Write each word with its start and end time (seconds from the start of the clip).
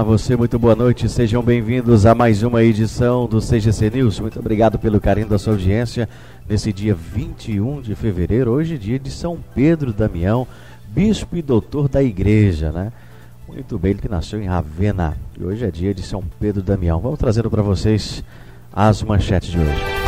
Olá, 0.00 0.08
você, 0.08 0.34
muito 0.34 0.58
boa 0.58 0.74
noite. 0.74 1.10
Sejam 1.10 1.42
bem-vindos 1.42 2.06
a 2.06 2.14
mais 2.14 2.42
uma 2.42 2.62
edição 2.62 3.26
do 3.26 3.38
CGC 3.38 3.90
News. 3.90 4.18
Muito 4.18 4.40
obrigado 4.40 4.78
pelo 4.78 4.98
carinho 4.98 5.28
da 5.28 5.38
sua 5.38 5.52
audiência 5.52 6.08
nesse 6.48 6.72
dia 6.72 6.94
21 6.94 7.82
de 7.82 7.94
fevereiro. 7.94 8.50
Hoje, 8.50 8.78
dia 8.78 8.98
de 8.98 9.10
São 9.10 9.38
Pedro 9.54 9.92
Damião, 9.92 10.46
bispo 10.88 11.36
e 11.36 11.42
doutor 11.42 11.86
da 11.86 12.02
igreja, 12.02 12.72
né? 12.72 12.90
Muito 13.46 13.78
bem, 13.78 13.90
ele 13.90 14.00
que 14.00 14.08
nasceu 14.08 14.40
em 14.40 14.46
Ravenna. 14.46 15.18
E 15.38 15.44
hoje 15.44 15.66
é 15.66 15.70
dia 15.70 15.92
de 15.92 16.02
São 16.02 16.24
Pedro 16.40 16.62
Damião. 16.62 16.98
Vamos 16.98 17.18
trazendo 17.18 17.50
para 17.50 17.60
vocês 17.60 18.24
as 18.72 19.02
manchetes 19.02 19.50
de 19.50 19.58
hoje. 19.58 19.99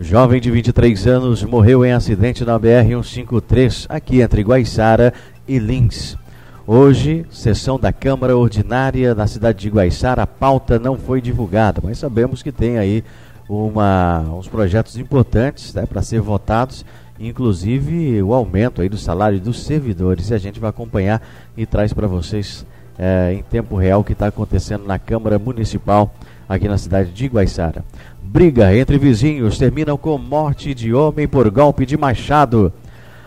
Jovem 0.00 0.40
de 0.40 0.48
23 0.48 1.08
anos 1.08 1.42
morreu 1.42 1.84
em 1.84 1.90
acidente 1.90 2.44
na 2.44 2.58
BR-153, 2.58 3.86
aqui 3.88 4.20
entre 4.20 4.42
Guaiçara 4.42 5.12
e 5.46 5.58
Lins. 5.58 6.16
Hoje, 6.64 7.26
sessão 7.32 7.80
da 7.80 7.92
Câmara 7.92 8.36
Ordinária 8.36 9.12
na 9.12 9.26
cidade 9.26 9.58
de 9.58 9.68
Guaiçara, 9.68 10.22
a 10.22 10.26
pauta 10.26 10.78
não 10.78 10.96
foi 10.96 11.20
divulgada, 11.20 11.80
mas 11.82 11.98
sabemos 11.98 12.44
que 12.44 12.52
tem 12.52 12.78
aí 12.78 13.02
uma, 13.48 14.20
uns 14.20 14.46
projetos 14.46 14.96
importantes 14.96 15.74
né, 15.74 15.84
para 15.84 16.00
ser 16.00 16.20
votados, 16.20 16.84
inclusive 17.18 18.22
o 18.22 18.32
aumento 18.32 18.80
aí 18.80 18.88
do 18.88 18.96
salário 18.96 19.40
dos 19.40 19.64
servidores. 19.64 20.30
E 20.30 20.34
a 20.34 20.38
gente 20.38 20.60
vai 20.60 20.70
acompanhar 20.70 21.20
e 21.56 21.66
traz 21.66 21.92
para 21.92 22.06
vocês 22.06 22.64
é, 22.98 23.34
em 23.34 23.42
tempo 23.42 23.76
real 23.76 24.02
que 24.02 24.12
está 24.12 24.26
acontecendo 24.26 24.84
na 24.84 24.98
Câmara 24.98 25.38
Municipal 25.38 26.12
aqui 26.48 26.66
na 26.66 26.76
cidade 26.76 27.12
de 27.12 27.26
Guaiçara. 27.26 27.84
Briga 28.22 28.76
entre 28.76 28.98
vizinhos 28.98 29.56
termina 29.56 29.96
com 29.96 30.18
morte 30.18 30.74
de 30.74 30.92
homem 30.92 31.28
por 31.28 31.48
golpe 31.50 31.86
de 31.86 31.96
machado. 31.96 32.72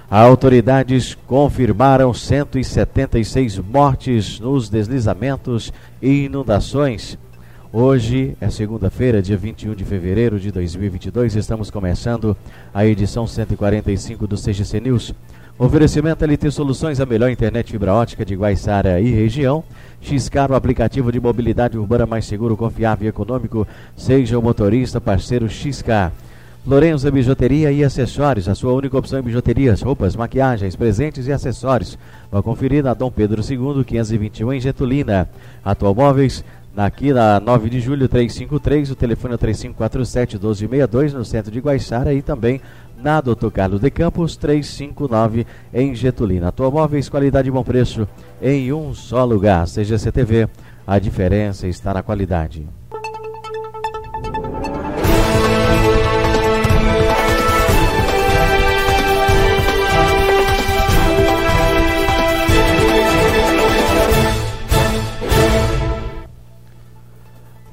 Autoridades 0.09 1.15
confirmaram 1.25 2.13
176 2.13 3.59
mortes 3.59 4.39
nos 4.39 4.69
deslizamentos 4.69 5.71
e 6.01 6.25
inundações. 6.25 7.17
Hoje 7.71 8.35
é 8.41 8.49
segunda-feira, 8.49 9.21
dia 9.21 9.37
21 9.37 9.73
de 9.73 9.85
fevereiro 9.85 10.37
de 10.37 10.51
2022. 10.51 11.37
Estamos 11.37 11.71
começando 11.71 12.35
a 12.73 12.85
edição 12.85 13.25
145 13.25 14.27
do 14.27 14.35
CGC 14.35 14.81
News. 14.81 15.15
Oferecimento 15.57 16.25
LT 16.25 16.49
Soluções, 16.49 16.99
a 16.99 17.05
melhor 17.05 17.29
internet 17.29 17.71
fibra 17.71 17.93
ótica 17.93 18.25
de 18.25 18.35
Guaiçara 18.35 18.99
e 18.99 19.11
região. 19.11 19.63
Xcar, 20.01 20.51
o 20.51 20.55
aplicativo 20.55 21.11
de 21.11 21.19
mobilidade 21.19 21.77
urbana 21.77 22.05
mais 22.05 22.25
seguro, 22.25 22.57
confiável 22.57 23.05
e 23.05 23.09
econômico. 23.09 23.67
Seja 23.95 24.39
o 24.39 24.41
motorista 24.41 24.99
parceiro 24.99 25.47
Xcar. 25.47 26.11
Lorenza 26.65 27.09
Bijuteria 27.09 27.71
e 27.71 27.83
Acessórios, 27.83 28.47
a 28.47 28.53
sua 28.53 28.71
única 28.73 28.95
opção 28.95 29.19
em 29.19 29.23
bijuterias, 29.23 29.81
roupas, 29.81 30.15
maquiagens, 30.15 30.75
presentes 30.75 31.27
e 31.27 31.31
acessórios. 31.31 31.97
Vá 32.31 32.41
conferir 32.43 32.83
na 32.83 32.93
Dom 32.93 33.09
Pedro 33.09 33.41
II, 33.41 33.83
521 33.83 34.53
em 34.53 34.59
Getulina. 34.59 35.27
Atual 35.65 35.95
Móveis, 35.95 36.43
aqui 36.77 37.11
na 37.11 37.39
9 37.39 37.67
de 37.67 37.79
julho 37.79 38.07
353, 38.07 38.91
o 38.91 38.95
telefone 38.95 39.33
é 39.33 39.37
3547 39.37 40.35
1262 40.35 41.13
no 41.13 41.25
centro 41.25 41.51
de 41.51 41.59
Guaiçara 41.59 42.13
e 42.13 42.21
também 42.21 42.61
na 43.01 43.19
Doutor 43.19 43.51
Carlos 43.51 43.81
de 43.81 43.89
Campos 43.89 44.35
359 44.37 45.45
em 45.73 45.95
Getulina. 45.95 46.47
Automóveis, 46.47 47.09
qualidade 47.09 47.47
e 47.47 47.51
bom 47.51 47.63
preço 47.63 48.07
em 48.41 48.71
um 48.71 48.93
só 48.93 49.25
lugar. 49.25 49.67
Seja 49.67 49.97
CTV, 49.97 50.47
a 50.85 50.99
diferença 50.99 51.67
está 51.67 51.93
na 51.93 52.03
qualidade. 52.03 52.67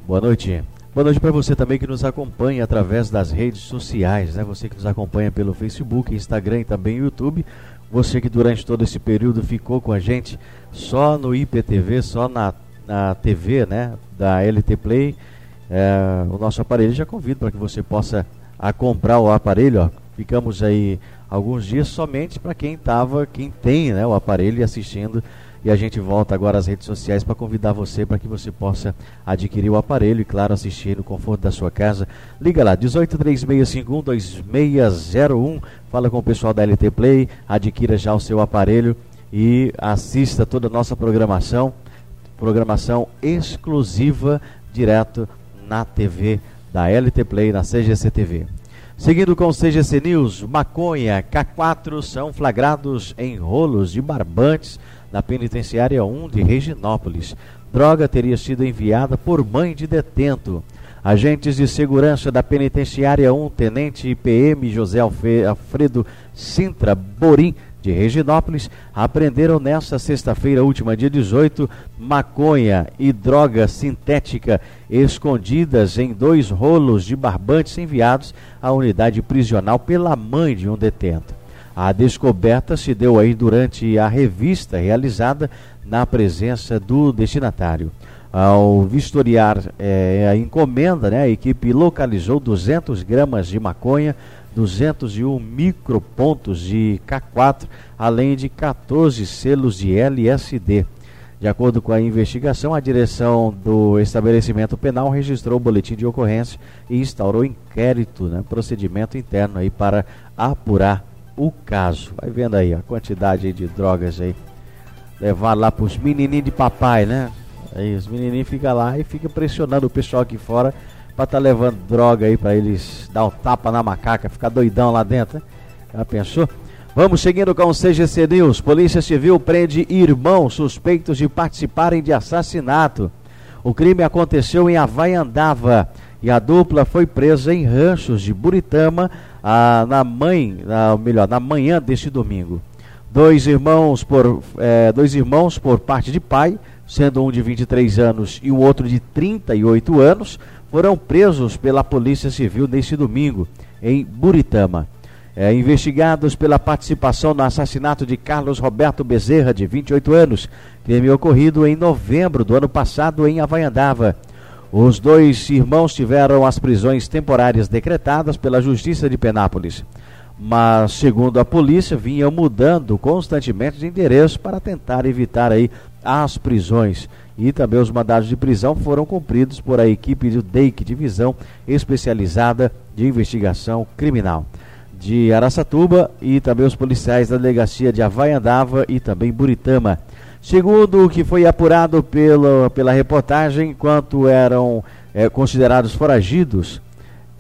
Boa 0.07 0.23
noite. 0.23 0.65
Boa 0.99 1.05
noite 1.05 1.21
para 1.21 1.31
você 1.31 1.55
também 1.55 1.79
que 1.79 1.87
nos 1.87 2.05
acompanha 2.05 2.65
através 2.65 3.09
das 3.09 3.31
redes 3.31 3.61
sociais, 3.61 4.35
né? 4.35 4.43
Você 4.43 4.69
que 4.69 4.75
nos 4.75 4.85
acompanha 4.85 5.31
pelo 5.31 5.55
Facebook, 5.55 6.13
Instagram 6.13 6.59
e 6.59 6.65
também 6.65 6.97
YouTube. 6.97 7.47
Você 7.89 8.21
que 8.21 8.29
durante 8.29 8.67
todo 8.67 8.83
esse 8.83 8.99
período 8.99 9.41
ficou 9.41 9.81
com 9.81 9.93
a 9.93 10.01
gente 10.01 10.37
só 10.73 11.17
no 11.17 11.33
IPTV, 11.37 12.03
só 12.03 12.29
na, 12.29 12.53
na 12.85 13.15
TV, 13.15 13.65
né? 13.65 13.93
Da 14.19 14.43
LT 14.43 14.77
Play. 14.77 15.15
É, 15.71 16.27
o 16.29 16.37
nosso 16.37 16.61
aparelho 16.61 16.93
já 16.93 17.07
convido 17.07 17.39
para 17.39 17.53
que 17.53 17.57
você 17.57 17.81
possa 17.81 18.27
a 18.59 18.73
comprar 18.73 19.21
o 19.21 19.31
aparelho. 19.31 19.83
Ó. 19.83 19.91
Ficamos 20.17 20.65
aí 20.65 20.99
alguns 21.31 21.65
dias 21.65 21.87
somente 21.87 22.41
para 22.41 22.55
quem 22.55 22.75
estava, 22.75 23.25
quem 23.25 23.53
tem 23.53 23.93
né, 23.93 24.05
o 24.05 24.15
aparelho 24.15 24.65
assistindo 24.65 25.23
e 25.65 25.71
a 25.71 25.77
gente 25.77 26.01
volta 26.01 26.35
agora 26.35 26.59
às 26.59 26.67
redes 26.67 26.85
sociais 26.87 27.23
para 27.25 27.35
convidar 27.35 27.73
você 27.73 28.05
para 28.07 28.19
que 28.19 28.29
você 28.29 28.53
possa 28.53 28.95
adquirir 29.27 29.71
o 29.71 29.77
aparelho 29.77 30.21
e, 30.21 30.25
claro, 30.25 30.55
assistir 30.55 30.97
no 30.97 31.05
conforto 31.05 31.43
da 31.43 31.51
sua 31.51 31.71
casa. 31.71 32.09
Liga 32.41 32.65
lá, 32.65 32.75
1836512601. 32.77 35.63
Fala 35.91 36.09
com 36.11 36.19
o 36.19 36.23
pessoal 36.23 36.55
da 36.55 36.65
LT 36.65 36.91
Play, 36.91 37.29
adquira 37.49 37.97
já 37.97 38.15
o 38.15 38.21
seu 38.21 38.41
aparelho 38.41 38.97
e 39.33 39.73
assista 39.79 40.45
toda 40.47 40.69
a 40.69 40.71
nossa 40.71 40.95
programação. 40.97 41.75
Programação 42.37 43.09
exclusiva 43.21 44.41
direto 44.73 45.29
na 45.67 45.85
TV 45.85 46.39
da 46.73 46.89
LT 46.89 47.25
Play, 47.25 47.53
na 47.53 47.63
CGC 47.63 48.11
TV. 48.11 48.47
Seguindo 48.97 49.37
com 49.37 49.47
o 49.47 49.55
CGC 49.55 50.01
News, 50.01 50.43
maconha, 50.43 51.23
K4 51.23 52.03
são 52.03 52.33
flagrados 52.33 53.15
em 53.17 53.37
rolos 53.37 53.93
de 53.93 54.03
barbantes 54.03 54.81
na 55.13 55.23
penitenciária 55.23 56.05
1 56.05 56.29
de 56.29 56.43
Reginópolis. 56.43 57.37
Droga 57.73 58.09
teria 58.09 58.37
sido 58.37 58.65
enviada 58.65 59.17
por 59.17 59.45
mãe 59.45 59.75
de 59.75 59.87
detento. 59.87 60.63
Agentes 61.03 61.57
de 61.57 61.69
segurança 61.69 62.31
da 62.31 62.43
penitenciária 62.43 63.33
1, 63.33 63.51
tenente 63.51 64.15
PM 64.15 64.69
José 64.71 64.99
Alfredo 64.99 66.05
Sintra 66.35 66.95
Borim, 66.95 67.55
de 67.81 67.93
Reginópolis, 67.93 68.71
apreenderam 68.93 69.61
nesta 69.61 69.99
sexta-feira, 69.99 70.65
última 70.65 70.97
dia 70.97 71.09
18, 71.09 71.71
maconha 71.97 72.89
e 72.99 73.13
droga 73.13 73.69
sintética 73.69 74.61
escondidas 74.91 75.97
em 75.97 76.13
dois 76.13 76.51
rolos 76.51 77.05
de 77.05 77.15
barbantes 77.15 77.79
enviados 77.79 78.35
à 78.61 78.73
unidade 78.73 79.23
prisional 79.23 79.79
pela 79.79 80.17
mãe 80.17 80.57
de 80.57 80.69
um 80.69 80.77
detento. 80.77 81.38
A 81.81 81.93
descoberta 81.93 82.77
se 82.77 82.93
deu 82.93 83.21
aí 83.21 83.33
durante 83.33 83.97
a 84.01 84.09
revista 84.09 84.79
realizada 84.79 85.49
na 85.87 86.05
presença 86.05 86.81
do 86.81 87.13
destinatário. 87.13 87.93
Ao 88.33 88.83
vistoriar 88.83 89.63
é, 89.79 90.27
a 90.29 90.35
encomenda, 90.35 91.09
né, 91.09 91.23
a 91.23 91.29
equipe 91.29 91.73
localizou 91.73 92.41
200 92.41 93.05
gramas 93.05 93.47
de 93.47 93.61
maconha, 93.61 94.17
201 94.57 95.39
micropontos 95.39 96.63
de 96.63 97.01
K4, 97.07 97.69
além 97.97 98.35
de 98.35 98.49
14 98.49 99.25
selos 99.25 99.79
de 99.79 99.97
LSD. 99.97 100.85
De 101.41 101.47
acordo 101.47 101.81
com 101.81 101.93
a 101.93 102.01
investigação, 102.01 102.75
a 102.75 102.81
direção 102.81 103.55
do 103.65 104.01
estabelecimento 104.01 104.77
penal 104.77 105.11
registrou 105.11 105.59
o 105.59 105.61
boletim 105.61 105.95
de 105.95 106.05
ocorrência 106.05 106.59
e 106.91 106.99
instaurou 106.99 107.45
inquérito, 107.45 108.25
né, 108.25 108.43
procedimento 108.49 109.17
interno 109.17 109.61
aí 109.61 109.71
para 109.71 110.05
apurar 110.37 111.08
o 111.39 111.53
caso. 111.65 112.13
Vai 112.21 112.31
vendo 112.31 112.57
aí 112.57 112.75
a 112.75 112.83
quantidade 112.83 113.53
de 113.53 113.67
drogas 113.67 114.21
aí. 114.21 114.35
Levar 115.21 115.55
lá 115.55 115.73
para 115.73 115.85
os 115.85 115.97
menininhos 115.97 116.45
de 116.45 116.51
papai, 116.51 117.07
né? 117.07 117.31
Aí 117.75 117.95
os 117.95 118.07
menininhos 118.07 118.49
ficam 118.49 118.75
lá 118.75 118.99
e 118.99 119.05
fica 119.05 119.29
pressionando 119.29 119.87
o 119.87 119.91
pessoal 119.91 120.23
aqui 120.23 120.37
fora 120.37 120.75
para 121.19 121.27
tá 121.27 121.39
levando 121.39 121.77
droga 121.89 122.27
aí 122.27 122.37
para 122.37 122.55
eles 122.55 123.11
dar 123.13 123.25
um 123.27 123.31
tapa 123.31 123.73
na 123.73 123.83
macaca, 123.83 124.29
ficar 124.29 124.51
doidão 124.51 124.93
lá 124.93 125.03
dentro. 125.03 125.39
Né? 125.39 125.45
Já 125.93 126.05
pensou? 126.05 126.49
Vamos 126.95 127.21
seguindo 127.21 127.53
com 127.57 127.65
o 127.65 127.75
CGC 127.75 128.29
News. 128.29 128.61
Polícia 128.61 129.03
Civil 129.03 129.41
prende 129.41 129.85
irmãos 129.91 130.55
suspeitos 130.55 131.19
de 131.19 131.29
participarem 131.29 132.05
de 132.05 132.13
assassinato. 132.13 133.11
O 133.65 133.75
crime 133.75 134.05
aconteceu 134.05 134.71
em 134.71 134.77
Havaiandava 134.77 135.89
e 136.23 136.31
a 136.31 136.39
dupla 136.39 136.85
foi 136.85 137.07
presa 137.07 137.55
em 137.55 137.65
ranchos 137.65 138.23
de 138.23 138.35
Buritama 138.35 139.11
na 139.89 140.03
mãe, 140.05 140.59
melhor, 141.03 141.29
na 141.29 141.39
manhã 141.39 141.81
deste 141.81 142.11
domingo. 142.11 142.61
Dois 143.11 143.47
irmãos 143.47 144.05
por, 144.05 144.43
eh, 144.59 144.93
dois 144.93 145.15
irmãos 145.15 145.59
por 145.59 145.79
parte 145.79 146.13
de 146.13 146.21
pai 146.21 146.59
sendo 146.89 147.23
um 147.23 147.31
de 147.31 147.43
23 147.43 147.99
anos 147.99 148.41
e 148.43 148.51
o 148.51 148.57
outro 148.57 148.89
de 148.89 148.99
38 148.99 150.01
anos, 150.01 150.41
foram 150.71 150.97
presos 150.97 151.57
pela 151.57 151.85
Polícia 151.85 152.31
Civil 152.31 152.67
neste 152.67 152.97
domingo, 152.97 153.47
em 153.83 154.05
Buritama. 154.05 154.89
É, 155.37 155.55
investigados 155.55 156.35
pela 156.35 156.59
participação 156.59 157.33
no 157.33 157.45
assassinato 157.45 158.05
de 158.05 158.17
Carlos 158.17 158.59
Roberto 158.59 159.05
Bezerra, 159.05 159.55
de 159.55 159.67
28 159.67 160.13
anos, 160.13 160.49
crime 160.85 161.09
ocorrido 161.11 161.65
em 161.65 161.77
novembro 161.77 162.45
do 162.45 162.57
ano 162.57 162.69
passado 162.69 163.29
em 163.29 163.39
Havaiandava. 163.39 164.17
Os 164.71 164.99
dois 164.99 165.49
irmãos 165.49 165.95
tiveram 165.95 166.45
as 166.45 166.59
prisões 166.59 167.09
temporárias 167.09 167.69
decretadas 167.69 168.37
pela 168.37 168.61
Justiça 168.61 169.09
de 169.09 169.17
Penápolis 169.17 169.85
mas 170.39 170.93
segundo 170.93 171.41
a 171.41 171.45
polícia 171.45 171.97
vinham 171.97 172.31
mudando 172.31 172.97
constantemente 172.97 173.79
de 173.79 173.87
endereço 173.87 174.39
para 174.39 174.61
tentar 174.61 175.05
evitar 175.05 175.51
aí 175.51 175.69
as 176.05 176.39
prisões 176.39 177.09
e 177.37 177.53
também 177.53 177.81
os 177.81 177.91
mandados 177.91 178.29
de 178.29 178.37
prisão 178.37 178.77
foram 178.77 179.05
cumpridos 179.05 179.61
por 179.61 179.81
a 179.81 179.89
equipe 179.89 180.31
do 180.31 180.43
DEIC, 180.43 180.85
Divisão 180.85 181.35
Especializada 181.67 182.71
de 182.95 183.07
Investigação 183.07 183.87
Criminal 183.97 184.47
de 184.99 185.33
Araçatuba 185.33 186.11
e 186.21 186.41
também 186.41 186.67
os 186.67 186.75
policiais 186.75 187.29
da 187.29 187.37
delegacia 187.37 187.93
de 187.93 188.03
Havaiandava 188.03 188.85
e 188.89 188.99
também 188.99 189.33
Buritama. 189.33 189.99
Segundo 190.41 191.05
o 191.05 191.11
que 191.11 191.25
foi 191.25 191.47
apurado 191.47 192.03
pela, 192.03 192.71
pela 192.71 192.93
reportagem, 192.93 193.71
enquanto 193.71 194.29
eram 194.29 194.83
é, 195.13 195.29
considerados 195.29 195.95
foragidos, 195.95 196.81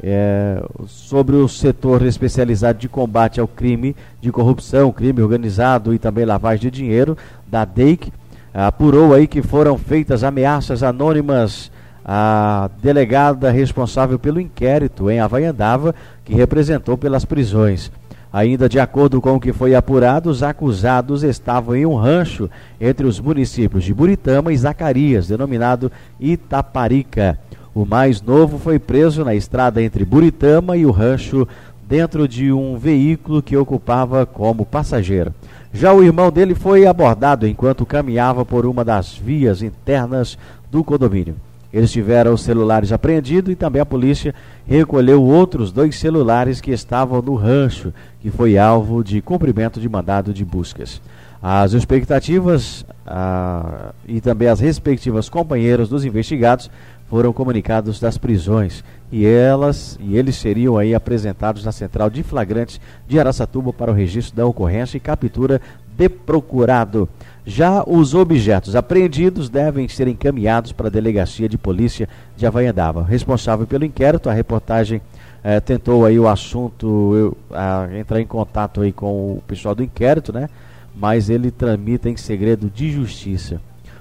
é, 0.02 0.62
sobre 0.86 1.36
o 1.36 1.48
setor 1.48 2.02
especializado 2.02 2.78
de 2.78 2.88
combate 2.88 3.40
ao 3.40 3.48
crime 3.48 3.96
de 4.20 4.30
corrupção, 4.30 4.92
crime 4.92 5.22
organizado 5.22 5.92
e 5.92 5.98
também 5.98 6.24
lavagem 6.24 6.70
de 6.70 6.70
dinheiro 6.70 7.16
da 7.46 7.64
DEIC, 7.64 8.12
apurou 8.52 9.14
aí 9.14 9.26
que 9.26 9.42
foram 9.42 9.76
feitas 9.76 10.22
ameaças 10.24 10.82
anônimas 10.82 11.70
à 12.04 12.70
delegada 12.80 13.50
responsável 13.50 14.18
pelo 14.18 14.40
inquérito 14.40 15.10
em 15.10 15.20
Havaiandava, 15.20 15.94
que 16.24 16.34
representou 16.34 16.96
pelas 16.96 17.24
prisões. 17.24 17.90
Ainda 18.32 18.68
de 18.68 18.78
acordo 18.78 19.20
com 19.20 19.36
o 19.36 19.40
que 19.40 19.52
foi 19.52 19.74
apurado, 19.74 20.28
os 20.28 20.42
acusados 20.42 21.22
estavam 21.22 21.74
em 21.74 21.86
um 21.86 21.94
rancho 21.94 22.50
entre 22.80 23.06
os 23.06 23.18
municípios 23.18 23.84
de 23.84 23.94
Buritama 23.94 24.52
e 24.52 24.56
Zacarias, 24.56 25.28
denominado 25.28 25.90
Itaparica. 26.20 27.38
O 27.74 27.86
mais 27.86 28.20
novo 28.20 28.58
foi 28.58 28.78
preso 28.78 29.24
na 29.24 29.34
estrada 29.34 29.82
entre 29.82 30.04
Buritama 30.04 30.76
e 30.76 30.84
o 30.84 30.90
rancho, 30.90 31.48
dentro 31.88 32.28
de 32.28 32.52
um 32.52 32.76
veículo 32.76 33.42
que 33.42 33.56
ocupava 33.56 34.26
como 34.26 34.66
passageiro. 34.66 35.32
Já 35.72 35.92
o 35.94 36.02
irmão 36.02 36.30
dele 36.30 36.54
foi 36.54 36.86
abordado 36.86 37.46
enquanto 37.46 37.86
caminhava 37.86 38.44
por 38.44 38.66
uma 38.66 38.84
das 38.84 39.16
vias 39.16 39.62
internas 39.62 40.36
do 40.70 40.84
condomínio. 40.84 41.36
Eles 41.72 41.92
tiveram 41.92 42.32
os 42.32 42.42
celulares 42.42 42.92
apreendidos 42.92 43.52
e 43.52 43.56
também 43.56 43.80
a 43.80 43.86
polícia 43.86 44.34
recolheu 44.66 45.22
outros 45.22 45.70
dois 45.70 45.96
celulares 45.96 46.60
que 46.60 46.70
estavam 46.70 47.20
no 47.20 47.34
rancho, 47.34 47.92
que 48.20 48.30
foi 48.30 48.56
alvo 48.56 49.04
de 49.04 49.20
cumprimento 49.20 49.80
de 49.80 49.88
mandado 49.88 50.32
de 50.32 50.44
buscas. 50.44 51.00
As 51.40 51.72
expectativas 51.72 52.84
ah, 53.06 53.92
e 54.06 54.20
também 54.20 54.48
as 54.48 54.60
respectivas 54.60 55.28
companheiras 55.28 55.88
dos 55.88 56.04
investigados 56.04 56.68
foram 57.08 57.32
comunicados 57.32 58.00
das 58.00 58.18
prisões 58.18 58.84
e 59.10 59.24
elas 59.24 59.96
e 60.00 60.16
eles 60.16 60.36
seriam 60.36 60.76
aí 60.76 60.94
apresentados 60.94 61.64
na 61.64 61.72
central 61.72 62.10
de 62.10 62.22
flagrantes 62.22 62.80
de 63.06 63.18
Araçatuba 63.18 63.72
para 63.72 63.90
o 63.90 63.94
registro 63.94 64.36
da 64.36 64.44
ocorrência 64.44 64.96
e 64.96 65.00
captura 65.00 65.60
de 65.96 66.08
procurado. 66.08 67.08
Já 67.48 67.82
os 67.86 68.12
objetos 68.12 68.76
apreendidos 68.76 69.48
devem 69.48 69.88
ser 69.88 70.06
encaminhados 70.06 70.70
para 70.70 70.88
a 70.88 70.90
delegacia 70.90 71.48
de 71.48 71.56
polícia 71.56 72.06
de 72.36 72.46
Havaiandava. 72.46 73.02
Responsável 73.02 73.66
pelo 73.66 73.86
inquérito, 73.86 74.28
a 74.28 74.34
reportagem 74.34 75.00
eh, 75.42 75.58
tentou 75.58 76.04
aí 76.04 76.20
o 76.20 76.28
assunto 76.28 77.16
eu, 77.16 77.36
a, 77.50 77.88
entrar 77.98 78.20
em 78.20 78.26
contato 78.26 78.82
aí 78.82 78.92
com 78.92 79.32
o 79.32 79.42
pessoal 79.46 79.74
do 79.74 79.82
inquérito, 79.82 80.30
né? 80.30 80.50
Mas 80.94 81.30
ele 81.30 81.50
tramita 81.50 82.10
em 82.10 82.18
segredo 82.18 82.68
de 82.68 82.90
justiça. 82.90 83.58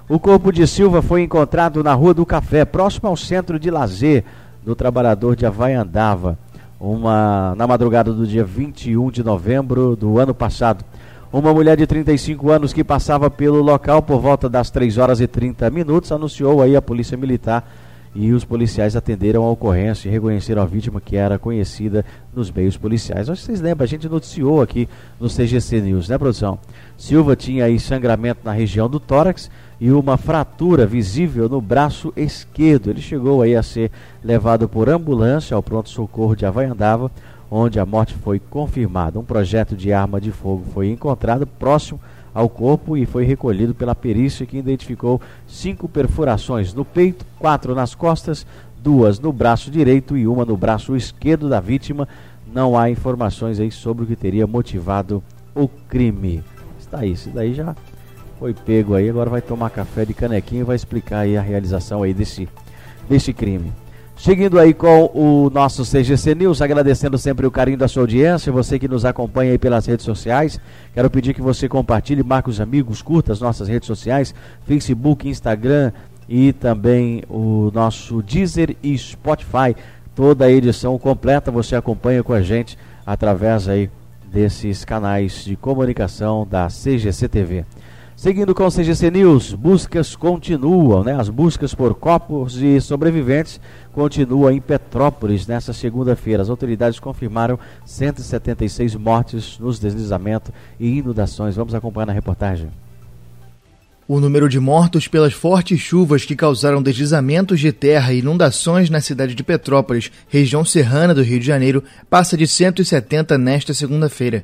O 0.10 0.20
corpo 0.20 0.52
de 0.52 0.68
Silva 0.68 1.02
foi 1.02 1.22
encontrado 1.22 1.82
na 1.82 1.94
Rua 1.94 2.14
do 2.14 2.26
Café, 2.26 2.66
próximo 2.66 3.08
ao 3.08 3.16
centro 3.16 3.58
de 3.58 3.72
lazer 3.72 4.26
do 4.62 4.76
trabalhador 4.76 5.38
de 5.38 5.46
Havaiandava, 5.46 6.38
uma, 6.78 7.56
na 7.56 7.66
madrugada 7.66 8.12
do 8.12 8.28
dia 8.28 8.44
21 8.44 9.10
de 9.10 9.24
novembro 9.24 9.96
do 9.96 10.20
ano 10.20 10.34
passado. 10.36 10.84
Uma 11.32 11.54
mulher 11.54 11.76
de 11.76 11.86
35 11.86 12.50
anos 12.50 12.72
que 12.72 12.86
passava 12.86 13.30
pelo 13.30 13.62
local 13.62 14.02
por 14.02 14.22
volta 14.22 14.48
das 14.48 14.70
3 14.70 14.98
horas 14.98 15.20
e 15.20 15.28
30 15.28 15.70
minutos 15.70 16.10
anunciou 16.10 16.62
aí 16.62 16.74
a 16.74 16.82
polícia 16.82 17.18
militar 17.18 17.70
e 18.16 18.32
os 18.32 18.46
policiais 18.46 18.96
atenderam 18.96 19.44
a 19.44 19.52
ocorrência 19.52 20.08
e 20.08 20.12
reconheceram 20.12 20.62
a 20.62 20.66
vítima 20.66 21.02
que 21.02 21.18
era 21.18 21.38
conhecida 21.38 22.06
nos 22.34 22.50
meios 22.50 22.78
policiais. 22.78 23.30
Acho 23.30 23.42
que 23.42 23.46
vocês 23.46 23.60
lembram, 23.60 23.84
a 23.84 23.88
gente 23.88 24.08
noticiou 24.08 24.62
aqui 24.62 24.88
no 25.20 25.28
CGC 25.28 25.82
News, 25.82 26.08
né, 26.08 26.18
produção? 26.18 26.58
Silva 26.98 27.36
tinha 27.36 27.66
aí 27.66 27.78
sangramento 27.78 28.40
na 28.46 28.54
região 28.54 28.90
do 28.90 29.00
tórax 29.00 29.52
e 29.82 29.92
uma 29.92 30.16
fratura 30.16 30.88
visível 30.88 31.50
no 31.50 31.60
braço 31.60 32.14
esquerdo. 32.16 32.90
Ele 32.90 33.02
chegou 33.02 33.42
aí 33.42 33.54
a 33.54 33.62
ser 33.62 33.92
levado 34.24 34.70
por 34.70 34.90
ambulância 34.90 35.56
ao 35.56 35.62
pronto-socorro 35.62 36.38
de 36.38 36.46
Havaiandava, 36.46 37.12
onde 37.50 37.80
a 37.80 37.86
morte 37.86 38.14
foi 38.14 38.40
confirmada. 38.40 39.20
Um 39.20 39.24
projeto 39.24 39.76
de 39.76 39.92
arma 39.94 40.20
de 40.20 40.32
fogo 40.32 40.64
foi 40.74 40.90
encontrado 40.90 41.46
próximo 41.46 42.00
ao 42.34 42.48
corpo 42.48 42.96
e 42.96 43.06
foi 43.06 43.26
recolhido 43.26 43.74
pela 43.74 43.96
perícia 43.96 44.46
que 44.46 44.58
identificou 44.58 45.20
cinco 45.48 45.88
perfurações 45.88 46.74
no 46.74 46.86
peito, 46.86 47.26
quatro 47.40 47.74
nas 47.74 47.96
costas, 47.96 48.46
duas 48.78 49.20
no 49.20 49.34
braço 49.34 49.72
direito 49.72 50.16
e 50.16 50.28
uma 50.28 50.46
no 50.46 50.56
braço 50.56 50.96
esquerdo 50.96 51.50
da 51.50 51.60
vítima. 51.60 52.08
Não 52.54 52.78
há 52.78 52.90
informações 52.90 53.60
aí 53.60 53.72
sobre 53.72 54.04
o 54.04 54.08
que 54.08 54.16
teria 54.16 54.46
motivado 54.46 55.24
o 55.56 55.68
crime. 55.68 56.44
Está 56.80 57.00
aí, 57.00 57.12
isso 57.12 57.30
daí 57.30 57.54
já 57.54 57.76
foi 58.40 58.54
pego 58.54 58.94
aí, 58.94 59.10
agora 59.10 59.30
vai 59.30 59.42
tomar 59.42 59.72
café 59.72 60.06
de 60.06 60.14
canequinho 60.14 60.62
e 60.62 60.64
vai 60.64 60.76
explicar 60.76 61.20
aí 61.20 61.36
a 61.36 61.42
realização 61.42 62.04
aí 62.04 62.14
desse, 62.14 62.48
desse 63.10 63.34
crime. 63.34 63.74
Seguindo 64.18 64.58
aí 64.58 64.74
com 64.74 65.12
o 65.14 65.52
nosso 65.52 65.84
CGC 65.84 66.34
News, 66.34 66.60
agradecendo 66.60 67.20
sempre 67.20 67.46
o 67.46 67.52
carinho 67.52 67.78
da 67.78 67.88
sua 67.88 68.02
audiência, 68.02 68.52
você 68.52 68.80
que 68.80 68.88
nos 68.88 69.06
acompanha 69.06 69.52
aí 69.52 69.60
pelas 69.60 69.86
redes 69.86 70.04
sociais. 70.04 70.60
Quero 70.92 71.08
pedir 71.08 71.36
que 71.36 71.42
você 71.42 71.70
compartilhe, 71.70 72.24
marque 72.24 72.50
os 72.50 72.60
amigos, 72.60 73.04
curta 73.04 73.32
as 73.32 73.40
nossas 73.40 73.68
redes 73.68 73.86
sociais, 73.86 74.34
Facebook, 74.66 75.30
Instagram 75.30 75.92
e 76.28 76.52
também 76.52 77.22
o 77.30 77.70
nosso 77.72 78.24
Deezer 78.24 78.76
e 78.82 78.98
Spotify. 78.98 79.76
Toda 80.16 80.46
a 80.46 80.52
edição 80.52 80.98
completa 80.98 81.52
você 81.52 81.76
acompanha 81.76 82.24
com 82.24 82.34
a 82.34 82.42
gente 82.42 82.76
através 83.06 83.70
aí 83.70 83.88
desses 84.26 84.84
canais 84.84 85.46
de 85.46 85.56
comunicação 85.56 86.46
da 86.50 86.68
CGC 86.70 87.30
TV. 87.30 87.66
Seguindo 88.18 88.56
com 88.56 88.66
o 88.66 88.72
CGC 88.72 89.12
News, 89.12 89.54
buscas 89.54 90.16
continuam, 90.16 91.04
né? 91.04 91.14
As 91.14 91.30
buscas 91.30 91.76
por 91.76 91.94
corpos 91.94 92.60
e 92.60 92.82
sobreviventes 92.82 93.62
continuam 93.94 94.50
em 94.50 94.60
Petrópolis 94.60 95.46
nesta 95.46 95.72
segunda-feira. 95.72 96.42
As 96.42 96.50
autoridades 96.50 97.00
confirmaram 97.00 97.60
176 97.86 98.96
mortes 98.96 99.60
nos 99.60 99.78
deslizamentos 99.78 100.52
e 100.80 100.98
inundações. 100.98 101.56
Vamos 101.56 101.76
acompanhar 101.76 102.08
na 102.08 102.14
reportagem. 102.14 102.72
O 104.08 104.20
número 104.20 104.50
de 104.50 104.60
mortos 104.60 105.08
pelas 105.08 105.34
fortes 105.34 105.80
chuvas 105.80 106.26
que 106.26 106.36
causaram 106.36 106.82
deslizamentos 106.82 107.60
de 107.60 107.72
terra 107.72 108.12
e 108.14 108.20
inundações 108.20 108.90
na 108.90 109.00
cidade 109.00 109.36
de 109.36 109.44
Petrópolis, 109.44 110.12
região 110.28 110.66
serrana 110.66 111.14
do 111.14 111.22
Rio 111.22 111.40
de 111.40 111.46
Janeiro, 111.46 111.84
passa 112.10 112.36
de 112.36 112.48
170 112.48 113.38
nesta 113.38 113.76
segunda-feira. 113.76 114.44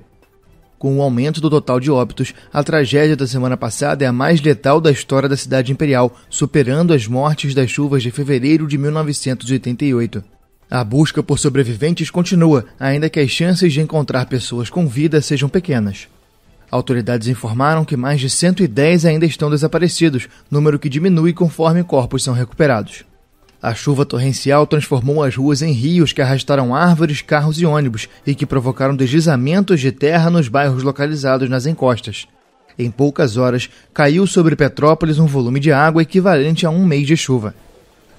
Com 0.84 0.98
o 0.98 1.02
aumento 1.02 1.40
do 1.40 1.50
total 1.50 1.80
de 1.80 1.90
óbitos, 1.90 2.34
a 2.52 2.62
tragédia 2.62 3.16
da 3.16 3.26
semana 3.26 3.56
passada 3.56 4.04
é 4.04 4.08
a 4.10 4.12
mais 4.12 4.42
letal 4.42 4.82
da 4.82 4.92
história 4.92 5.30
da 5.30 5.38
cidade 5.38 5.72
imperial, 5.72 6.14
superando 6.30 6.94
as 6.94 7.08
mortes 7.08 7.56
das 7.56 7.70
chuvas 7.70 8.04
de 8.04 8.12
fevereiro 8.12 8.68
de 8.68 8.78
1988. 8.78 10.22
A 10.70 10.84
busca 10.84 11.24
por 11.24 11.40
sobreviventes 11.40 12.10
continua, 12.12 12.66
ainda 12.78 13.10
que 13.10 13.22
as 13.22 13.30
chances 13.30 13.72
de 13.72 13.80
encontrar 13.80 14.26
pessoas 14.26 14.70
com 14.70 14.86
vida 14.86 15.22
sejam 15.22 15.48
pequenas. 15.48 16.10
Autoridades 16.70 17.30
informaram 17.30 17.86
que 17.86 17.96
mais 17.96 18.20
de 18.20 18.30
110 18.30 19.06
ainda 19.06 19.26
estão 19.26 19.50
desaparecidos, 19.50 20.28
número 20.52 20.78
que 20.78 20.90
diminui 20.90 21.32
conforme 21.32 21.82
corpos 21.82 22.26
são 22.26 22.34
recuperados. 22.34 23.06
A 23.64 23.74
chuva 23.74 24.06
torrencial 24.06 24.68
transformou 24.68 25.24
as 25.24 25.38
ruas 25.38 25.62
em 25.62 25.72
rios 25.72 26.12
que 26.12 26.22
arrastaram 26.22 26.76
árvores, 26.76 27.22
carros 27.22 27.62
e 27.62 27.66
ônibus 27.66 28.10
e 28.28 28.36
que 28.36 28.46
provocaram 28.46 28.94
deslizamentos 28.94 29.80
de 29.80 29.90
terra 29.90 30.30
nos 30.30 30.50
bairros 30.50 30.84
localizados 30.84 31.50
nas 31.50 31.66
encostas. 31.66 32.28
Em 32.78 32.92
poucas 32.92 33.38
horas, 33.38 33.70
caiu 33.94 34.28
sobre 34.28 34.58
Petrópolis 34.58 35.18
um 35.18 35.28
volume 35.28 35.62
de 35.62 35.72
água 35.72 36.02
equivalente 36.02 36.66
a 36.66 36.70
um 36.70 36.86
mês 36.86 37.08
de 37.08 37.16
chuva. 37.16 37.56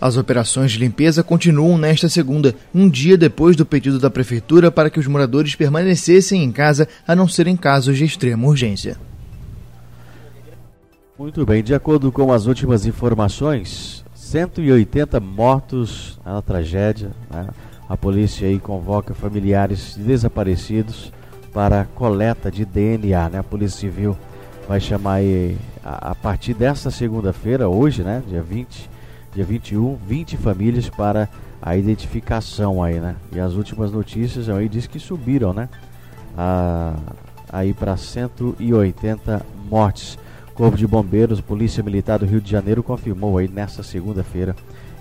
As 0.01 0.17
operações 0.17 0.73
de 0.73 0.79
limpeza 0.79 1.23
continuam 1.23 1.77
nesta 1.77 2.09
segunda, 2.09 2.55
um 2.75 2.89
dia 2.89 3.19
depois 3.19 3.55
do 3.55 3.67
pedido 3.67 3.99
da 3.99 4.09
Prefeitura 4.09 4.71
para 4.71 4.89
que 4.89 4.99
os 4.99 5.07
moradores 5.07 5.55
permanecessem 5.55 6.43
em 6.43 6.51
casa 6.51 6.89
a 7.07 7.15
não 7.15 7.29
ser 7.29 7.49
em 7.49 7.57
casos 7.57 7.99
de 7.99 8.05
extrema 8.07 8.47
urgência. 8.49 8.97
Muito 11.19 11.45
bem, 11.45 11.63
de 11.63 11.75
acordo 11.75 12.11
com 12.11 12.33
as 12.33 12.47
últimas 12.47 12.87
informações, 12.87 14.04
180 14.35 15.21
mortos 15.21 16.19
na 16.25 16.43
tragédia. 16.43 17.13
Né? 17.31 17.47
A 17.89 17.97
polícia 17.97 18.49
aí 18.49 18.59
convoca 18.59 19.15
familiares 19.15 19.95
de 19.95 20.03
desaparecidos 20.03 21.13
para 21.53 21.85
coleta 21.95 22.51
de 22.51 22.65
DNA. 22.65 23.29
Né? 23.29 23.39
A 23.39 23.45
Polícia 23.45 23.79
Civil 23.79 24.19
vai 24.67 24.81
chamar 24.81 25.15
aí, 25.15 25.57
a, 25.85 26.11
a 26.11 26.15
partir 26.17 26.53
desta 26.53 26.91
segunda-feira, 26.91 27.69
hoje, 27.69 28.03
né? 28.03 28.25
dia 28.27 28.43
20, 28.43 28.91
dia 29.37 29.45
21, 29.45 29.99
20 30.05 30.37
famílias 30.37 30.89
para 30.89 31.29
a 31.63 31.77
identificação 31.77 32.83
aí, 32.83 32.99
né? 32.99 33.15
E 33.33 33.39
as 33.39 33.53
últimas 33.55 33.93
notícias 33.93 34.49
aí 34.49 34.69
diz 34.69 34.89
que 34.89 34.99
subiram, 34.99 35.53
né? 35.55 35.69
Aí 37.53 37.73
para 37.73 37.97
180 37.97 39.47
mortes. 39.71 40.19
Corpo 40.55 40.77
de 40.77 40.87
Bombeiros, 40.87 41.41
Polícia 41.41 41.83
Militar 41.83 42.21
do 42.21 42.27
Rio 42.27 42.41
de 42.41 42.49
Janeiro 42.49 42.83
confirmou 42.83 43.39
aí 43.39 43.49
nesta 43.49 43.83
segunda-feira 43.83 44.55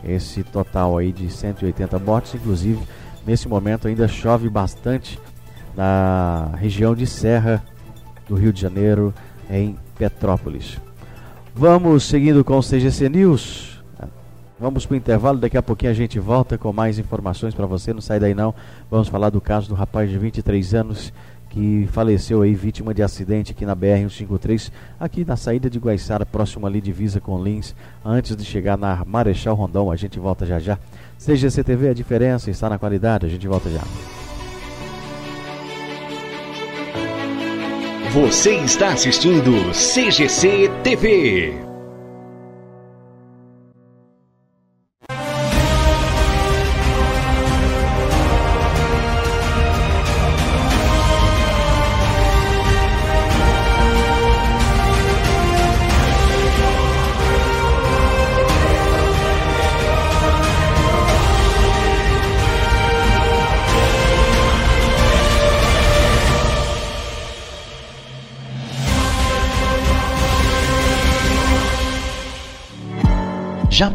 esse 0.04 0.44
total 0.44 0.98
aí 0.98 1.12
de 1.12 1.30
180 1.30 2.00
mortes, 2.00 2.34
inclusive 2.34 2.82
nesse 3.26 3.48
momento 3.48 3.88
ainda 3.88 4.08
chove 4.08 4.50
bastante 4.50 5.20
na 5.78 6.50
região 6.58 6.96
de 6.96 7.06
Serra 7.06 7.64
do 8.28 8.36
Rio 8.36 8.52
de 8.52 8.62
Janeiro, 8.62 9.14
em 9.50 9.78
Petrópolis. 9.96 10.80
Vamos 11.54 12.06
seguindo 12.06 12.44
com 12.44 12.58
o 12.58 12.64
CGC 12.64 13.08
News. 13.10 13.84
Vamos 14.60 14.86
para 14.86 14.94
o 14.94 14.98
intervalo, 14.98 15.38
daqui 15.38 15.58
a 15.58 15.62
pouquinho 15.62 15.92
a 15.92 15.96
gente 15.96 16.20
volta 16.20 16.58
com 16.58 16.74
mais 16.74 16.98
informações 16.98 17.54
para 17.54 17.66
você, 17.66 17.94
não 17.94 18.02
sai 18.02 18.20
daí 18.20 18.34
não. 18.34 18.56
Vamos 18.90 19.08
falar 19.08 19.30
do 19.30 19.42
caso 19.42 19.70
do 19.70 19.76
rapaz 19.76 20.10
de 20.10 20.18
23 20.18 20.74
anos 20.74 21.14
que 21.54 21.88
faleceu 21.92 22.42
aí 22.42 22.56
vítima 22.56 22.96
de 22.96 23.04
acidente 23.04 23.52
aqui 23.52 23.64
na 23.64 23.76
BR-153, 23.76 24.72
aqui 25.00 25.24
na 25.24 25.38
saída 25.38 25.70
de 25.70 25.78
Guaiçara, 25.78 26.26
próximo 26.26 26.66
ali 26.66 26.82
divisa 26.82 27.20
com 27.22 27.42
Lins, 27.42 27.76
antes 28.04 28.36
de 28.36 28.44
chegar 28.44 28.76
na 28.76 29.06
Marechal 29.06 29.54
Rondon. 29.54 29.92
A 29.92 29.96
gente 29.96 30.20
volta 30.20 30.48
já 30.48 30.58
já. 30.58 30.80
CGC 31.20 31.64
TV, 31.64 31.90
a 31.90 31.94
diferença 31.94 32.50
está 32.50 32.68
na 32.68 32.80
qualidade, 32.80 33.28
a 33.28 33.30
gente 33.30 33.48
volta 33.48 33.70
já. 33.70 33.82
Você 38.12 38.56
está 38.56 38.92
assistindo 38.92 39.52
CGC 39.72 40.72
TV. 40.84 41.73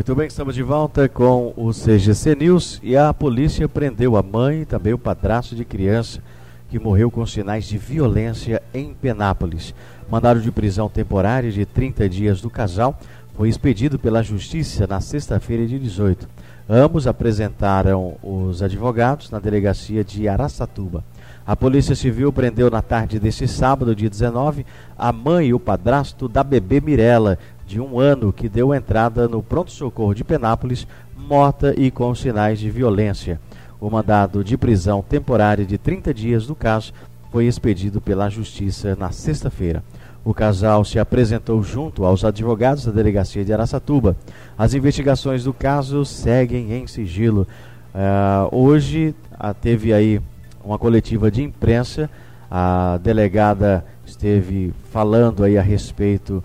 Muito 0.00 0.14
bem, 0.14 0.28
estamos 0.28 0.54
de 0.54 0.62
volta 0.62 1.10
com 1.10 1.52
o 1.54 1.72
CGC 1.72 2.34
News 2.34 2.80
e 2.82 2.96
a 2.96 3.12
polícia 3.12 3.68
prendeu 3.68 4.16
a 4.16 4.22
mãe 4.22 4.62
e 4.62 4.64
também 4.64 4.94
o 4.94 4.98
padrasto 4.98 5.54
de 5.54 5.62
criança 5.62 6.22
que 6.70 6.78
morreu 6.78 7.10
com 7.10 7.26
sinais 7.26 7.66
de 7.66 7.76
violência 7.76 8.62
em 8.72 8.94
Penápolis. 8.94 9.74
Mandado 10.10 10.40
de 10.40 10.50
prisão 10.50 10.88
temporária 10.88 11.52
de 11.52 11.66
30 11.66 12.08
dias 12.08 12.40
do 12.40 12.48
casal 12.48 12.98
foi 13.36 13.50
expedido 13.50 13.98
pela 13.98 14.22
Justiça 14.22 14.86
na 14.86 15.02
sexta-feira 15.02 15.66
de 15.66 15.78
18. 15.78 16.26
Ambos 16.66 17.06
apresentaram 17.06 18.16
os 18.22 18.62
advogados 18.62 19.30
na 19.30 19.38
delegacia 19.38 20.02
de 20.02 20.26
Araçatuba. 20.26 21.04
A 21.46 21.56
Polícia 21.56 21.94
Civil 21.94 22.32
prendeu 22.32 22.70
na 22.70 22.80
tarde 22.80 23.18
deste 23.18 23.48
sábado, 23.48 23.94
dia 23.94 24.08
19, 24.08 24.64
a 24.96 25.12
mãe 25.12 25.48
e 25.48 25.54
o 25.54 25.60
padrasto 25.60 26.28
da 26.28 26.44
bebê 26.44 26.80
Mirella, 26.80 27.38
de 27.70 27.80
um 27.80 28.00
ano 28.00 28.32
que 28.32 28.48
deu 28.48 28.74
entrada 28.74 29.28
no 29.28 29.40
pronto-socorro 29.40 30.12
de 30.12 30.24
Penápolis, 30.24 30.88
morta 31.16 31.72
e 31.78 31.88
com 31.88 32.12
sinais 32.16 32.58
de 32.58 32.68
violência. 32.68 33.40
O 33.80 33.88
mandado 33.88 34.42
de 34.42 34.56
prisão 34.56 35.04
temporária 35.08 35.64
de 35.64 35.78
30 35.78 36.12
dias 36.12 36.46
do 36.48 36.56
caso 36.56 36.92
foi 37.30 37.46
expedido 37.46 38.00
pela 38.00 38.28
Justiça 38.28 38.96
na 38.96 39.12
sexta-feira. 39.12 39.84
O 40.24 40.34
casal 40.34 40.84
se 40.84 40.98
apresentou 40.98 41.62
junto 41.62 42.04
aos 42.04 42.24
advogados 42.24 42.84
da 42.84 42.90
delegacia 42.90 43.44
de 43.44 43.52
Araçatuba. 43.52 44.16
As 44.58 44.74
investigações 44.74 45.44
do 45.44 45.54
caso 45.54 46.04
seguem 46.04 46.72
em 46.72 46.88
sigilo. 46.88 47.46
Uh, 47.94 48.52
hoje 48.52 49.14
uh, 49.34 49.54
teve 49.54 49.92
aí 49.92 50.20
uma 50.64 50.76
coletiva 50.76 51.30
de 51.30 51.44
imprensa. 51.44 52.10
A 52.50 52.98
delegada 53.00 53.84
esteve 54.04 54.74
falando 54.90 55.44
aí 55.44 55.56
a 55.56 55.62
respeito 55.62 56.42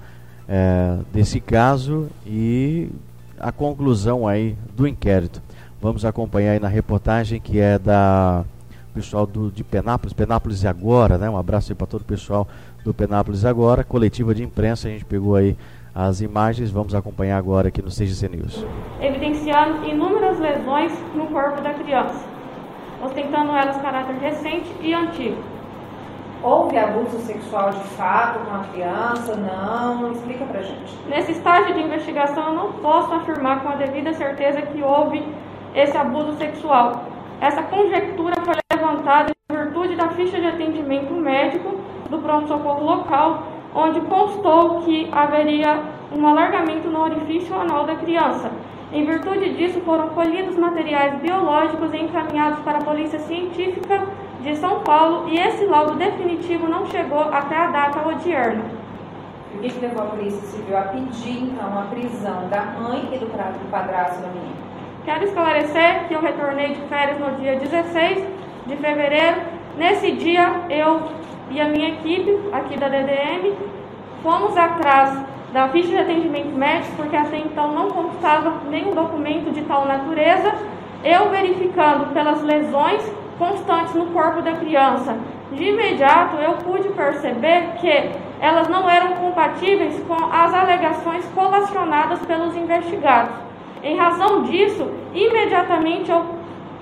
é, 0.47 0.97
desse 1.11 1.39
caso 1.39 2.09
e 2.25 2.89
a 3.39 3.51
conclusão 3.51 4.27
aí 4.27 4.55
do 4.75 4.87
inquérito. 4.87 5.41
Vamos 5.81 6.05
acompanhar 6.05 6.53
aí 6.53 6.59
na 6.59 6.67
reportagem 6.67 7.39
que 7.39 7.59
é 7.59 7.77
da 7.77 8.43
pessoal 8.93 9.25
do, 9.25 9.51
de 9.51 9.61
Penápolis, 9.61 10.13
Penápolis 10.13 10.65
Agora, 10.65 11.17
né? 11.17 11.29
Um 11.29 11.37
abraço 11.37 11.71
aí 11.71 11.75
para 11.75 11.85
todo 11.85 12.01
o 12.01 12.05
pessoal 12.05 12.47
do 12.83 12.93
Penápolis 12.93 13.43
Agora, 13.43 13.83
coletiva 13.83 14.33
de 14.33 14.41
imprensa, 14.41 14.87
a 14.87 14.91
gente 14.91 15.03
pegou 15.03 15.35
aí 15.35 15.57
as 15.93 16.21
imagens, 16.21 16.71
vamos 16.71 16.95
acompanhar 16.95 17.37
agora 17.37 17.67
aqui 17.67 17.81
no 17.81 17.89
CGC 17.89 18.29
News. 18.29 18.65
Evidenciando 19.01 19.85
inúmeras 19.85 20.39
lesões 20.39 20.93
no 21.13 21.27
corpo 21.27 21.61
da 21.61 21.73
criança, 21.73 22.25
ostentando 23.03 23.51
elas 23.51 23.77
caráter 23.81 24.15
recente 24.15 24.69
e 24.81 24.93
antigo 24.93 25.54
Houve 26.43 26.77
abuso 26.77 27.17
sexual 27.19 27.71
de 27.71 27.83
fato 27.95 28.39
com 28.45 28.55
a 28.55 28.59
criança? 28.71 29.35
Não? 29.35 30.11
Explica 30.11 30.45
pra 30.45 30.61
gente. 30.61 30.95
Nesse 31.07 31.31
estágio 31.31 31.73
de 31.73 31.81
investigação, 31.81 32.47
eu 32.47 32.53
não 32.53 32.71
posso 32.73 33.13
afirmar 33.13 33.61
com 33.61 33.69
a 33.69 33.75
devida 33.75 34.13
certeza 34.13 34.61
que 34.61 34.83
houve 34.83 35.23
esse 35.73 35.97
abuso 35.97 36.33
sexual. 36.37 37.03
Essa 37.41 37.63
conjectura 37.63 38.35
foi 38.43 38.55
levantada 38.71 39.31
em 39.49 39.55
virtude 39.55 39.95
da 39.95 40.09
ficha 40.09 40.39
de 40.39 40.47
atendimento 40.47 41.13
médico 41.13 41.79
do 42.09 42.19
pronto-socorro 42.19 42.85
local, 42.85 43.43
onde 43.73 43.99
constou 44.01 44.81
que 44.81 45.09
haveria 45.11 45.81
um 46.15 46.25
alargamento 46.27 46.87
no 46.87 47.01
orifício 47.01 47.53
anal 47.59 47.85
da 47.85 47.95
criança. 47.95 48.51
Em 48.93 49.03
virtude 49.03 49.55
disso, 49.55 49.81
foram 49.81 50.09
colhidos 50.09 50.55
materiais 50.55 51.19
biológicos 51.19 51.93
encaminhados 51.93 52.59
para 52.59 52.77
a 52.77 52.83
Polícia 52.83 53.19
Científica 53.19 54.07
de 54.41 54.55
São 54.57 54.79
Paulo 54.81 55.29
e 55.29 55.37
esse 55.37 55.65
laudo 55.65 55.95
definitivo 55.95 56.67
não 56.67 56.85
chegou 56.87 57.21
até 57.21 57.55
a 57.55 57.67
data 57.67 58.07
odierna. 58.07 58.63
O 59.53 59.59
que 59.59 59.79
levou 59.79 60.03
a 60.03 60.07
Polícia 60.07 60.41
Civil 60.41 60.77
a 60.77 60.81
pedir, 60.81 61.43
então, 61.43 61.79
a 61.79 61.83
prisão 61.83 62.47
da 62.49 62.61
mãe 62.79 63.09
e 63.13 63.17
do, 63.17 63.27
padrasto 63.71 64.21
da 64.21 64.27
menina? 64.27 64.55
Quero 65.05 65.23
esclarecer 65.23 66.07
que 66.07 66.13
eu 66.13 66.19
retornei 66.19 66.73
de 66.73 66.81
férias 66.81 67.17
no 67.19 67.31
dia 67.39 67.55
16 67.57 68.23
de 68.67 68.75
fevereiro. 68.75 69.37
Nesse 69.77 70.11
dia, 70.11 70.61
eu 70.69 71.01
e 71.49 71.61
a 71.61 71.65
minha 71.65 71.89
equipe 71.89 72.37
aqui 72.51 72.77
da 72.77 72.89
DDM 72.89 73.53
fomos 74.21 74.57
atrás 74.57 75.17
da 75.53 75.69
ficha 75.69 75.89
de 75.89 75.97
atendimento 75.97 76.53
médico, 76.57 76.95
porque 76.97 77.15
até 77.15 77.37
então 77.37 77.71
não 77.71 77.89
constava 77.89 78.61
nenhum 78.69 78.93
documento 78.93 79.53
de 79.53 79.61
tal 79.61 79.85
natureza. 79.85 80.53
Eu 81.03 81.29
verificando 81.29 82.13
pelas 82.13 82.41
lesões 82.41 83.01
constantes 83.37 83.93
no 83.93 84.07
corpo 84.07 84.41
da 84.41 84.53
criança, 84.53 85.17
de 85.51 85.63
imediato 85.63 86.37
eu 86.37 86.53
pude 86.53 86.89
perceber 86.89 87.75
que 87.79 88.11
elas 88.39 88.67
não 88.67 88.89
eram 88.89 89.13
compatíveis 89.13 90.01
com 90.07 90.15
as 90.31 90.53
alegações 90.53 91.25
colacionadas 91.33 92.19
pelos 92.25 92.55
investigados. 92.55 93.35
Em 93.83 93.97
razão 93.97 94.43
disso, 94.43 94.89
imediatamente 95.13 96.11
eu 96.11 96.25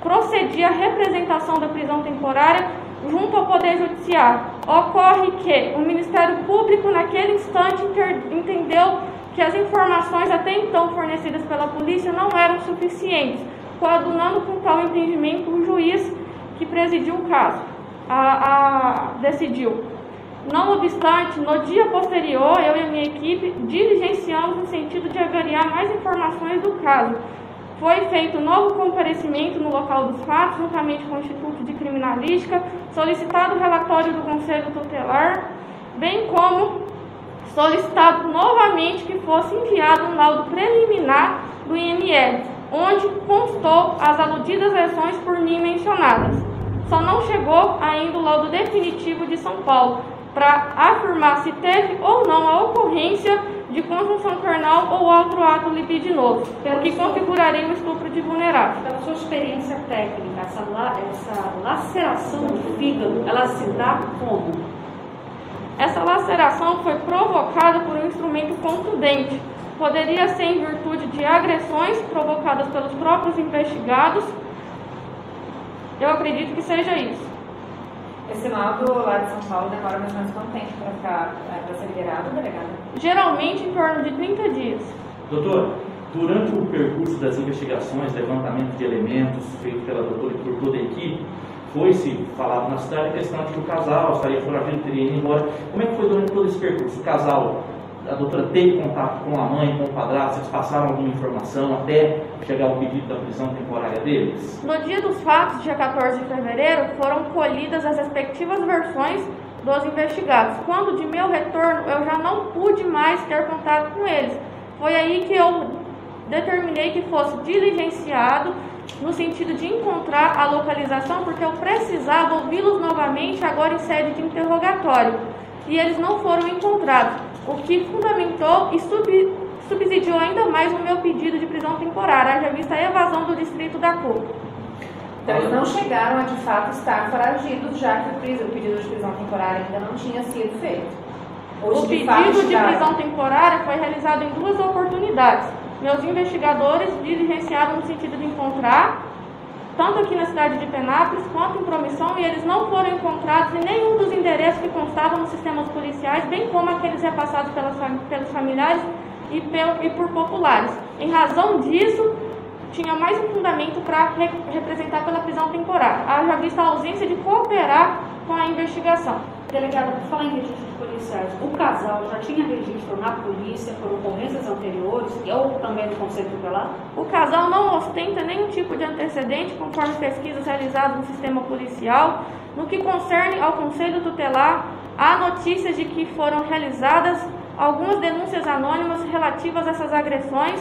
procedi 0.01 0.63
à 0.63 0.69
representação 0.69 1.59
da 1.59 1.67
prisão 1.67 2.01
temporária 2.01 2.67
junto 3.09 3.35
ao 3.35 3.45
Poder 3.45 3.77
Judiciário. 3.77 4.41
Ocorre 4.65 5.31
que 5.43 5.73
o 5.75 5.79
Ministério 5.79 6.37
Público, 6.45 6.89
naquele 6.89 7.33
instante, 7.33 7.83
entendeu 8.31 8.99
que 9.35 9.41
as 9.41 9.53
informações 9.55 10.31
até 10.31 10.57
então 10.59 10.89
fornecidas 10.93 11.41
pela 11.43 11.67
polícia 11.67 12.11
não 12.11 12.29
eram 12.37 12.59
suficientes, 12.61 13.41
coadunando 13.79 14.41
com 14.41 14.59
tal 14.61 14.81
entendimento 14.81 15.49
o 15.49 15.65
juiz 15.65 16.13
que 16.63 16.65
presidiu 16.65 17.15
o 17.15 17.29
caso, 17.29 17.61
a, 18.09 18.21
a, 18.21 19.07
decidiu. 19.21 19.83
Não 20.51 20.73
obstante, 20.73 21.39
no 21.39 21.59
dia 21.59 21.85
posterior, 21.87 22.59
eu 22.59 22.75
e 22.75 22.89
minha 22.89 23.03
equipe 23.03 23.53
diligenciamos 23.67 24.57
no 24.57 24.67
sentido 24.67 25.09
de 25.09 25.19
avaliar 25.19 25.69
mais 25.69 25.93
informações 25.93 26.61
do 26.61 26.71
caso. 26.81 27.15
Foi 27.79 27.95
feito 28.07 28.39
novo 28.39 28.75
comparecimento 28.75 29.59
no 29.59 29.69
local 29.69 30.07
dos 30.07 30.23
fatos, 30.23 30.57
juntamente 30.57 31.03
com 31.05 31.15
o 31.15 31.19
Instituto 31.19 31.63
de 31.63 31.73
Criminalística, 31.73 32.61
solicitado 32.93 33.55
o 33.55 33.59
relatório 33.59 34.13
do 34.13 34.21
Conselho 34.21 34.71
Tutelar, 34.71 35.49
bem 35.97 36.27
como 36.27 36.83
solicitado 37.53 38.27
novamente 38.29 39.03
que 39.03 39.19
fosse 39.19 39.53
enviado 39.53 40.05
um 40.05 40.15
laudo 40.15 40.49
preliminar 40.49 41.41
do 41.67 41.75
IML, 41.75 42.41
onde 42.71 43.07
constou 43.27 43.97
as 43.99 44.19
aludidas 44.19 44.71
versões 44.73 45.15
por 45.17 45.39
mim 45.39 45.61
mencionadas. 45.61 46.52
Só 46.89 47.01
não 47.01 47.21
chegou 47.27 47.77
ainda 47.81 48.17
o 48.17 48.21
laudo 48.21 48.49
definitivo 48.49 49.25
de 49.25 49.37
São 49.37 49.57
Paulo 49.63 50.01
para 50.33 50.73
afirmar 50.75 51.43
se 51.43 51.51
teve 51.53 51.97
ou 52.01 52.27
não 52.27 52.47
a 52.47 52.63
ocorrência 52.63 53.39
de 53.69 53.81
conjunção 53.81 54.35
carnal 54.37 54.87
ou 54.91 55.05
outro 55.05 55.43
ato 55.43 55.69
libidinoso, 55.69 56.43
o 56.43 56.79
que 56.81 56.91
configuraria 56.91 57.67
o 57.67 57.73
estupro 57.73 58.09
de 58.09 58.21
vulnerável. 58.21 58.83
Pela 58.83 59.01
sua 59.01 59.13
experiência 59.13 59.79
técnica, 59.89 60.41
essa, 60.41 60.61
essa 61.11 61.53
laceração 61.63 62.41
do 62.41 62.77
fígado, 62.77 63.23
ela 63.27 63.47
se 63.47 63.65
dá 63.71 63.99
como? 64.19 64.51
Essa 65.77 66.03
laceração 66.03 66.83
foi 66.83 66.95
provocada 66.99 67.79
por 67.79 67.95
um 67.95 68.05
instrumento 68.05 68.55
contundente. 68.61 69.41
Poderia 69.77 70.27
ser 70.29 70.43
em 70.43 70.65
virtude 70.65 71.07
de 71.07 71.25
agressões 71.25 71.97
provocadas 72.11 72.67
pelos 72.67 72.93
próprios 72.93 73.39
investigados. 73.39 74.23
Eu 75.99 76.09
acredito 76.09 76.55
que 76.55 76.61
seja 76.61 76.95
isso. 76.97 77.33
Esse 78.31 78.47
laudo 78.47 78.93
lá 78.93 79.19
de 79.19 79.29
São 79.29 79.39
Paulo 79.49 79.69
demora 79.69 79.99
mais 79.99 80.11
ou 80.11 80.19
menos 80.19 80.33
quanto 80.33 80.51
tempo 80.51 80.73
para 80.79 80.91
ficar 80.91 81.35
é, 81.53 81.59
para 81.65 81.75
ser 81.75 81.87
liberado, 81.87 82.29
delegado? 82.29 82.67
Geralmente 82.99 83.63
em 83.63 83.73
torno 83.73 84.03
de 84.03 84.11
30 84.11 84.49
dias. 84.49 84.95
Doutor, 85.29 85.75
durante 86.13 86.55
o 86.55 86.65
percurso 86.67 87.17
das 87.19 87.37
investigações, 87.37 88.13
levantamento 88.13 88.77
de 88.77 88.85
elementos 88.85 89.43
feito 89.61 89.85
pela 89.85 90.03
doutora 90.03 90.33
e 90.33 90.37
por 90.37 90.55
toda 90.63 90.77
a 90.77 90.81
equipe, 90.81 91.25
foi-se 91.73 92.11
falado 92.37 92.69
na 92.69 92.77
cidade 92.77 93.09
a 93.09 93.11
questão 93.11 93.43
de 93.45 93.53
que 93.53 93.59
o 93.59 93.63
casal 93.63 94.13
estaria 94.13 94.41
foragido, 94.41 94.83
teria 94.83 95.05
ido 95.05 95.17
embora. 95.17 95.47
Como 95.71 95.83
é 95.83 95.85
que 95.87 95.95
foi 95.95 96.07
durante 96.07 96.31
todo 96.31 96.47
esse 96.47 96.59
percurso? 96.59 96.99
O 96.99 97.03
casal 97.03 97.63
a 98.09 98.15
doutora 98.15 98.47
teve 98.51 98.81
contato 98.81 99.23
com 99.23 99.39
a 99.39 99.45
mãe, 99.45 99.77
com 99.77 99.85
o 99.85 99.89
padrasto, 99.89 100.39
eles 100.39 100.49
passaram 100.49 100.89
alguma 100.89 101.07
informação 101.07 101.73
até 101.73 102.21
chegar 102.45 102.65
ao 102.65 102.75
pedido 102.75 103.07
da 103.07 103.15
prisão 103.15 103.49
temporária 103.49 103.99
deles? 104.01 104.61
No 104.63 104.77
dia 104.83 105.01
dos 105.01 105.21
fatos, 105.21 105.63
dia 105.63 105.75
14 105.75 106.19
de 106.19 106.25
fevereiro, 106.25 106.89
foram 107.01 107.25
colhidas 107.25 107.85
as 107.85 107.97
respectivas 107.97 108.61
versões 108.63 109.21
dos 109.63 109.85
investigados. 109.85 110.57
Quando 110.65 110.97
de 110.97 111.05
meu 111.05 111.29
retorno, 111.29 111.83
eu 111.89 112.03
já 112.03 112.17
não 112.17 112.47
pude 112.47 112.83
mais 112.83 113.21
ter 113.21 113.45
contato 113.47 113.91
com 113.93 114.05
eles. 114.05 114.37
Foi 114.77 114.93
aí 114.93 115.25
que 115.25 115.33
eu 115.33 115.71
determinei 116.29 116.91
que 116.91 117.03
fosse 117.03 117.37
diligenciado 117.37 118.53
no 119.01 119.13
sentido 119.13 119.53
de 119.53 119.65
encontrar 119.65 120.37
a 120.37 120.51
localização, 120.51 121.23
porque 121.23 121.43
eu 121.43 121.53
precisava 121.53 122.35
ouvi-los 122.35 122.81
novamente 122.81 123.43
agora 123.45 123.75
em 123.75 123.79
sede 123.79 124.11
de 124.11 124.21
interrogatório. 124.23 125.17
E 125.67 125.79
eles 125.79 125.97
não 125.97 126.19
foram 126.19 126.45
encontrados 126.49 127.32
o 127.47 127.55
que 127.55 127.85
fundamentou 127.85 128.69
e 128.73 128.79
sub, 128.79 129.33
subsidiou 129.67 130.17
ainda 130.17 130.45
mais 130.45 130.71
o 130.71 130.79
meu 130.79 130.97
pedido 130.97 131.37
de 131.37 131.45
prisão 131.45 131.75
temporária, 131.75 132.33
haja 132.33 132.49
vista 132.49 132.73
a 132.73 132.83
evasão 132.83 133.25
do 133.25 133.35
distrito 133.35 133.77
da 133.77 133.93
Cor. 133.93 134.23
Então, 135.23 135.37
eles 135.37 135.51
não 135.51 135.65
chegaram 135.65 136.19
a 136.19 136.23
de 136.23 136.35
fato 136.41 136.71
estar 136.71 137.09
foragidos, 137.09 137.79
já 137.79 138.01
que 138.01 138.09
o 138.15 138.19
pedido 138.19 138.81
de 138.81 138.89
prisão 138.89 139.11
temporária 139.11 139.65
ainda 139.65 139.79
não 139.79 139.95
tinha 139.95 140.21
sido 140.23 140.59
feito. 140.59 140.85
o 141.61 141.81
de 141.81 141.87
pedido 141.87 142.47
de 142.47 142.57
prisão 142.57 142.93
temporária 142.95 143.59
foi 143.59 143.75
realizado 143.75 144.23
em 144.23 144.29
duas 144.31 144.59
oportunidades. 144.59 145.47
Meus 145.81 146.03
investigadores 146.03 146.89
diligenciaram 147.03 147.77
no 147.77 147.85
sentido 147.85 148.17
de 148.17 148.25
encontrar 148.25 149.12
tanto 149.77 149.99
aqui 149.99 150.15
na 150.15 150.25
cidade 150.25 150.57
de 150.57 150.67
Penápolis 150.67 151.25
quanto 151.33 151.59
em 151.59 151.63
Promissão, 151.63 152.17
e 152.17 152.25
eles 152.25 152.45
não 152.45 152.69
foram 152.69 152.89
encontrados 152.89 153.53
em 153.55 153.63
nenhum 153.63 153.97
dos 153.97 154.11
endereços 154.11 154.61
que 154.61 154.69
constavam 154.69 155.19
nos 155.19 155.29
sistemas 155.29 155.67
policiais, 155.69 156.25
bem 156.25 156.49
como 156.49 156.69
aqueles 156.69 157.01
repassados 157.01 157.51
pelas, 157.53 157.75
pelos 158.09 158.29
familiares 158.29 158.81
e, 159.31 159.37
e 159.37 159.89
por 159.91 160.09
populares. 160.09 160.71
Em 160.99 161.11
razão 161.11 161.59
disso, 161.59 162.15
tinha 162.71 162.95
mais 162.95 163.19
um 163.19 163.33
fundamento 163.33 163.81
para 163.85 164.09
re, 164.09 164.29
representar 164.51 165.05
pela 165.05 165.19
prisão 165.19 165.49
temporária, 165.49 166.05
haja 166.07 166.35
vista 166.37 166.61
a 166.61 166.67
ausência 166.67 167.07
de 167.07 167.15
cooperar 167.17 167.99
com 168.27 168.33
a 168.33 168.47
investigação. 168.47 169.21
Delegada, 169.51 169.91
por 169.91 170.09
falar 170.09 170.23
em 170.25 170.35
registros 170.35 170.72
o 171.41 171.57
casal 171.57 172.07
já 172.11 172.19
tinha 172.19 172.45
registro 172.45 172.95
na 172.97 173.11
polícia 173.11 173.73
por 173.81 173.91
ocorrências 173.91 174.47
anteriores 174.47 175.11
ou 175.27 175.59
também 175.59 175.87
no 175.87 175.95
Conselho 175.95 176.29
Tutelar? 176.29 176.69
O 176.95 177.05
casal 177.05 177.49
não 177.49 177.77
ostenta 177.77 178.21
nenhum 178.23 178.47
tipo 178.49 178.75
de 178.77 178.83
antecedente, 178.83 179.53
conforme 179.55 179.93
pesquisas 179.95 180.45
realizadas 180.45 180.97
no 180.97 181.05
sistema 181.05 181.41
policial. 181.41 182.23
No 182.55 182.67
que 182.67 182.77
concerne 182.77 183.41
ao 183.41 183.53
Conselho 183.53 184.01
Tutelar, 184.01 184.65
há 184.97 185.17
notícias 185.17 185.75
de 185.75 185.85
que 185.85 186.05
foram 186.15 186.43
realizadas 186.47 187.19
algumas 187.57 187.99
denúncias 187.99 188.47
anônimas 188.47 189.03
relativas 189.11 189.67
a 189.67 189.71
essas 189.71 189.93
agressões 189.93 190.59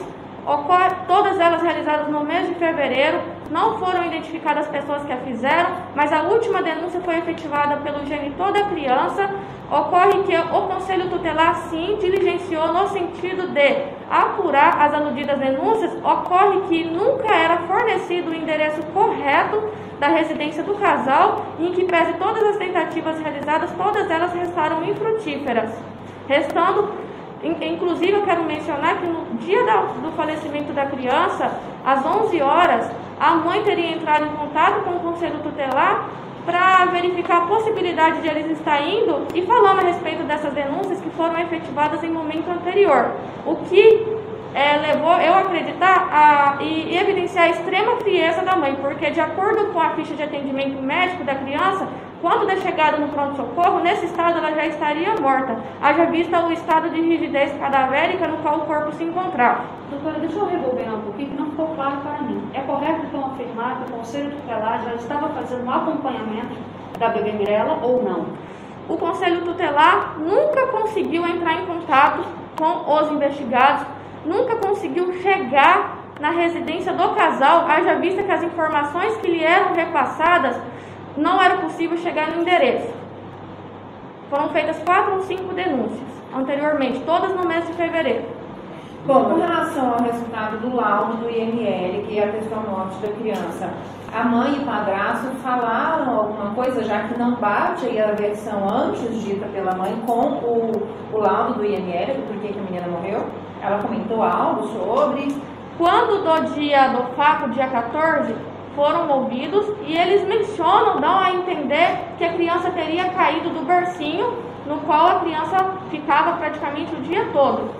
todas 1.06 1.38
elas 1.38 1.62
realizadas 1.62 2.08
no 2.08 2.24
mês 2.24 2.48
de 2.48 2.54
fevereiro, 2.54 3.20
não 3.50 3.78
foram 3.78 4.04
identificadas 4.04 4.66
as 4.66 4.70
pessoas 4.70 5.04
que 5.04 5.12
a 5.12 5.16
fizeram, 5.18 5.70
mas 5.94 6.12
a 6.12 6.22
última 6.22 6.62
denúncia 6.62 7.00
foi 7.00 7.18
efetivada 7.18 7.76
pelo 7.76 8.04
genitor 8.06 8.52
da 8.52 8.64
criança. 8.64 9.30
Ocorre 9.72 10.22
que 10.24 10.36
o 10.36 10.62
Conselho 10.68 11.08
Tutelar 11.08 11.56
sim 11.70 11.96
diligenciou 11.98 12.74
no 12.74 12.88
sentido 12.88 13.48
de 13.54 13.86
apurar 14.10 14.78
as 14.78 14.92
aludidas 14.92 15.38
denúncias. 15.38 15.94
Ocorre 16.04 16.60
que 16.68 16.84
nunca 16.84 17.34
era 17.34 17.56
fornecido 17.60 18.30
o 18.30 18.34
endereço 18.34 18.82
correto 18.92 19.62
da 19.98 20.08
residência 20.08 20.62
do 20.62 20.74
casal, 20.74 21.46
e 21.58 21.68
em 21.68 21.72
que 21.72 21.84
pese 21.84 22.12
todas 22.14 22.42
as 22.42 22.56
tentativas 22.58 23.18
realizadas, 23.18 23.70
todas 23.72 24.10
elas 24.10 24.34
restaram 24.34 24.84
infrutíferas, 24.84 25.70
restando 26.28 27.00
Inclusive, 27.44 28.12
eu 28.12 28.22
quero 28.22 28.44
mencionar 28.44 28.98
que 28.98 29.06
no 29.06 29.24
dia 29.38 29.64
do 30.00 30.12
falecimento 30.12 30.72
da 30.72 30.86
criança, 30.86 31.50
às 31.84 32.06
11 32.06 32.40
horas, 32.40 32.88
a 33.18 33.34
mãe 33.34 33.64
teria 33.64 33.90
entrado 33.90 34.26
em 34.26 34.28
contato 34.28 34.84
com 34.84 34.90
o 34.92 35.00
conselho 35.00 35.40
tutelar 35.42 36.08
para 36.44 36.86
verificar 36.86 37.38
a 37.38 37.46
possibilidade 37.46 38.20
de 38.20 38.28
eles 38.28 38.58
estar 38.58 38.82
indo 38.82 39.26
e 39.34 39.42
falando 39.42 39.78
a 39.80 39.82
respeito 39.82 40.24
dessas 40.24 40.52
denúncias 40.52 41.00
que 41.00 41.10
foram 41.10 41.38
efetivadas 41.38 42.02
em 42.02 42.10
momento 42.10 42.50
anterior. 42.50 43.12
O 43.46 43.56
que 43.56 44.06
é, 44.54 44.76
levou 44.76 45.14
eu 45.14 45.34
acreditar 45.34 46.08
a, 46.10 46.62
e, 46.62 46.90
e 46.90 46.98
evidenciar 46.98 47.44
a 47.44 47.50
extrema 47.50 47.96
frieza 47.96 48.42
da 48.42 48.56
mãe, 48.56 48.76
porque 48.80 49.10
de 49.10 49.20
acordo 49.20 49.72
com 49.72 49.80
a 49.80 49.90
ficha 49.90 50.14
de 50.14 50.22
atendimento 50.22 50.80
médico 50.82 51.24
da 51.24 51.34
criança, 51.34 51.88
quando 52.22 52.46
da 52.46 52.56
chegada 52.56 52.98
no 52.98 53.08
pronto-socorro, 53.08 53.80
nesse 53.80 54.06
estado 54.06 54.38
ela 54.38 54.52
já 54.52 54.64
estaria 54.64 55.12
morta, 55.20 55.58
haja 55.82 56.06
vista 56.06 56.46
o 56.46 56.52
estado 56.52 56.88
de 56.88 57.00
rigidez 57.00 57.52
cadavérica 57.58 58.28
no 58.28 58.36
qual 58.38 58.58
o 58.58 58.60
corpo 58.60 58.92
se 58.92 59.02
encontrava. 59.02 59.64
Doutora, 59.90 60.20
deixa 60.20 60.38
eu 60.38 60.46
rebobinar 60.46 60.94
um 60.94 61.00
pouquinho, 61.00 61.30
que 61.30 61.36
não 61.36 61.50
ficou 61.50 61.74
claro 61.74 61.96
para 61.96 62.22
mim. 62.22 62.40
É 62.54 62.60
correto 62.60 63.06
então 63.06 63.26
afirmar 63.26 63.78
que 63.78 63.90
o 63.90 63.96
Conselho 63.96 64.30
Tutelar 64.30 64.82
já 64.84 64.94
estava 64.94 65.30
fazendo 65.30 65.64
um 65.64 65.70
acompanhamento 65.70 66.54
da 66.96 67.08
bebê 67.08 67.32
Mirella 67.32 67.80
ou 67.82 68.04
não? 68.04 68.26
O 68.88 68.96
Conselho 68.96 69.40
Tutelar 69.40 70.16
nunca 70.18 70.68
conseguiu 70.68 71.26
entrar 71.26 71.54
em 71.54 71.66
contato 71.66 72.24
com 72.56 72.94
os 72.94 73.10
investigados, 73.10 73.84
nunca 74.24 74.54
conseguiu 74.56 75.12
chegar 75.14 75.98
na 76.20 76.30
residência 76.30 76.92
do 76.92 77.08
casal, 77.16 77.66
haja 77.68 77.96
vista 77.96 78.22
que 78.22 78.30
as 78.30 78.44
informações 78.44 79.16
que 79.16 79.28
lhe 79.28 79.42
eram 79.42 79.74
repassadas 79.74 80.56
não 81.16 81.40
era 81.40 81.58
possível 81.58 81.96
chegar 81.98 82.30
no 82.30 82.42
endereço. 82.42 82.92
Foram 84.30 84.48
feitas 84.48 84.78
quatro 84.84 85.14
ou 85.14 85.22
cinco 85.22 85.52
denúncias 85.52 86.12
anteriormente, 86.34 87.00
todas 87.00 87.34
no 87.34 87.46
mês 87.46 87.66
de 87.66 87.72
fevereiro. 87.74 88.24
Bom, 89.04 89.24
com 89.24 89.40
relação 89.40 89.94
ao 89.94 90.02
resultado 90.02 90.58
do 90.58 90.76
laudo 90.76 91.16
do 91.16 91.30
IML, 91.30 92.06
que 92.06 92.18
é 92.18 92.24
a 92.24 92.32
questão 92.32 92.62
morte 92.62 92.96
da 92.98 93.08
criança, 93.08 93.68
a 94.14 94.24
mãe 94.24 94.54
e 94.54 94.58
o 94.60 94.64
padrasto 94.64 95.26
falaram 95.42 96.18
alguma 96.18 96.50
coisa, 96.54 96.84
já 96.84 97.08
que 97.08 97.18
não 97.18 97.34
bate 97.34 97.86
aí 97.86 98.00
a 98.00 98.12
versão 98.12 98.68
antes 98.68 99.22
dita 99.24 99.46
pela 99.46 99.74
mãe 99.74 99.92
com 100.06 100.12
o, 100.12 100.88
o 101.12 101.18
laudo 101.18 101.54
do 101.54 101.64
IML, 101.64 102.14
do 102.14 102.28
porquê 102.28 102.48
que 102.52 102.58
a 102.58 102.62
menina 102.62 102.86
morreu? 102.88 103.26
Ela 103.60 103.78
comentou 103.78 104.22
algo 104.22 104.68
sobre? 104.68 105.36
Quando 105.76 106.22
do 106.22 106.54
dia 106.54 106.88
do 106.88 107.02
fato, 107.16 107.50
dia 107.50 107.66
14, 107.66 108.34
foram 108.74 109.08
ouvidos 109.10 109.66
e 109.86 109.96
eles 109.96 110.26
mencionam, 110.26 111.00
dão 111.00 111.18
a 111.18 111.32
entender 111.32 111.98
que 112.18 112.24
a 112.24 112.32
criança 112.32 112.70
teria 112.70 113.10
caído 113.10 113.50
do 113.50 113.64
bercinho, 113.64 114.38
no 114.66 114.78
qual 114.80 115.08
a 115.08 115.20
criança 115.20 115.56
ficava 115.90 116.36
praticamente 116.36 116.94
o 116.94 117.00
dia 117.00 117.26
todo. 117.32 117.70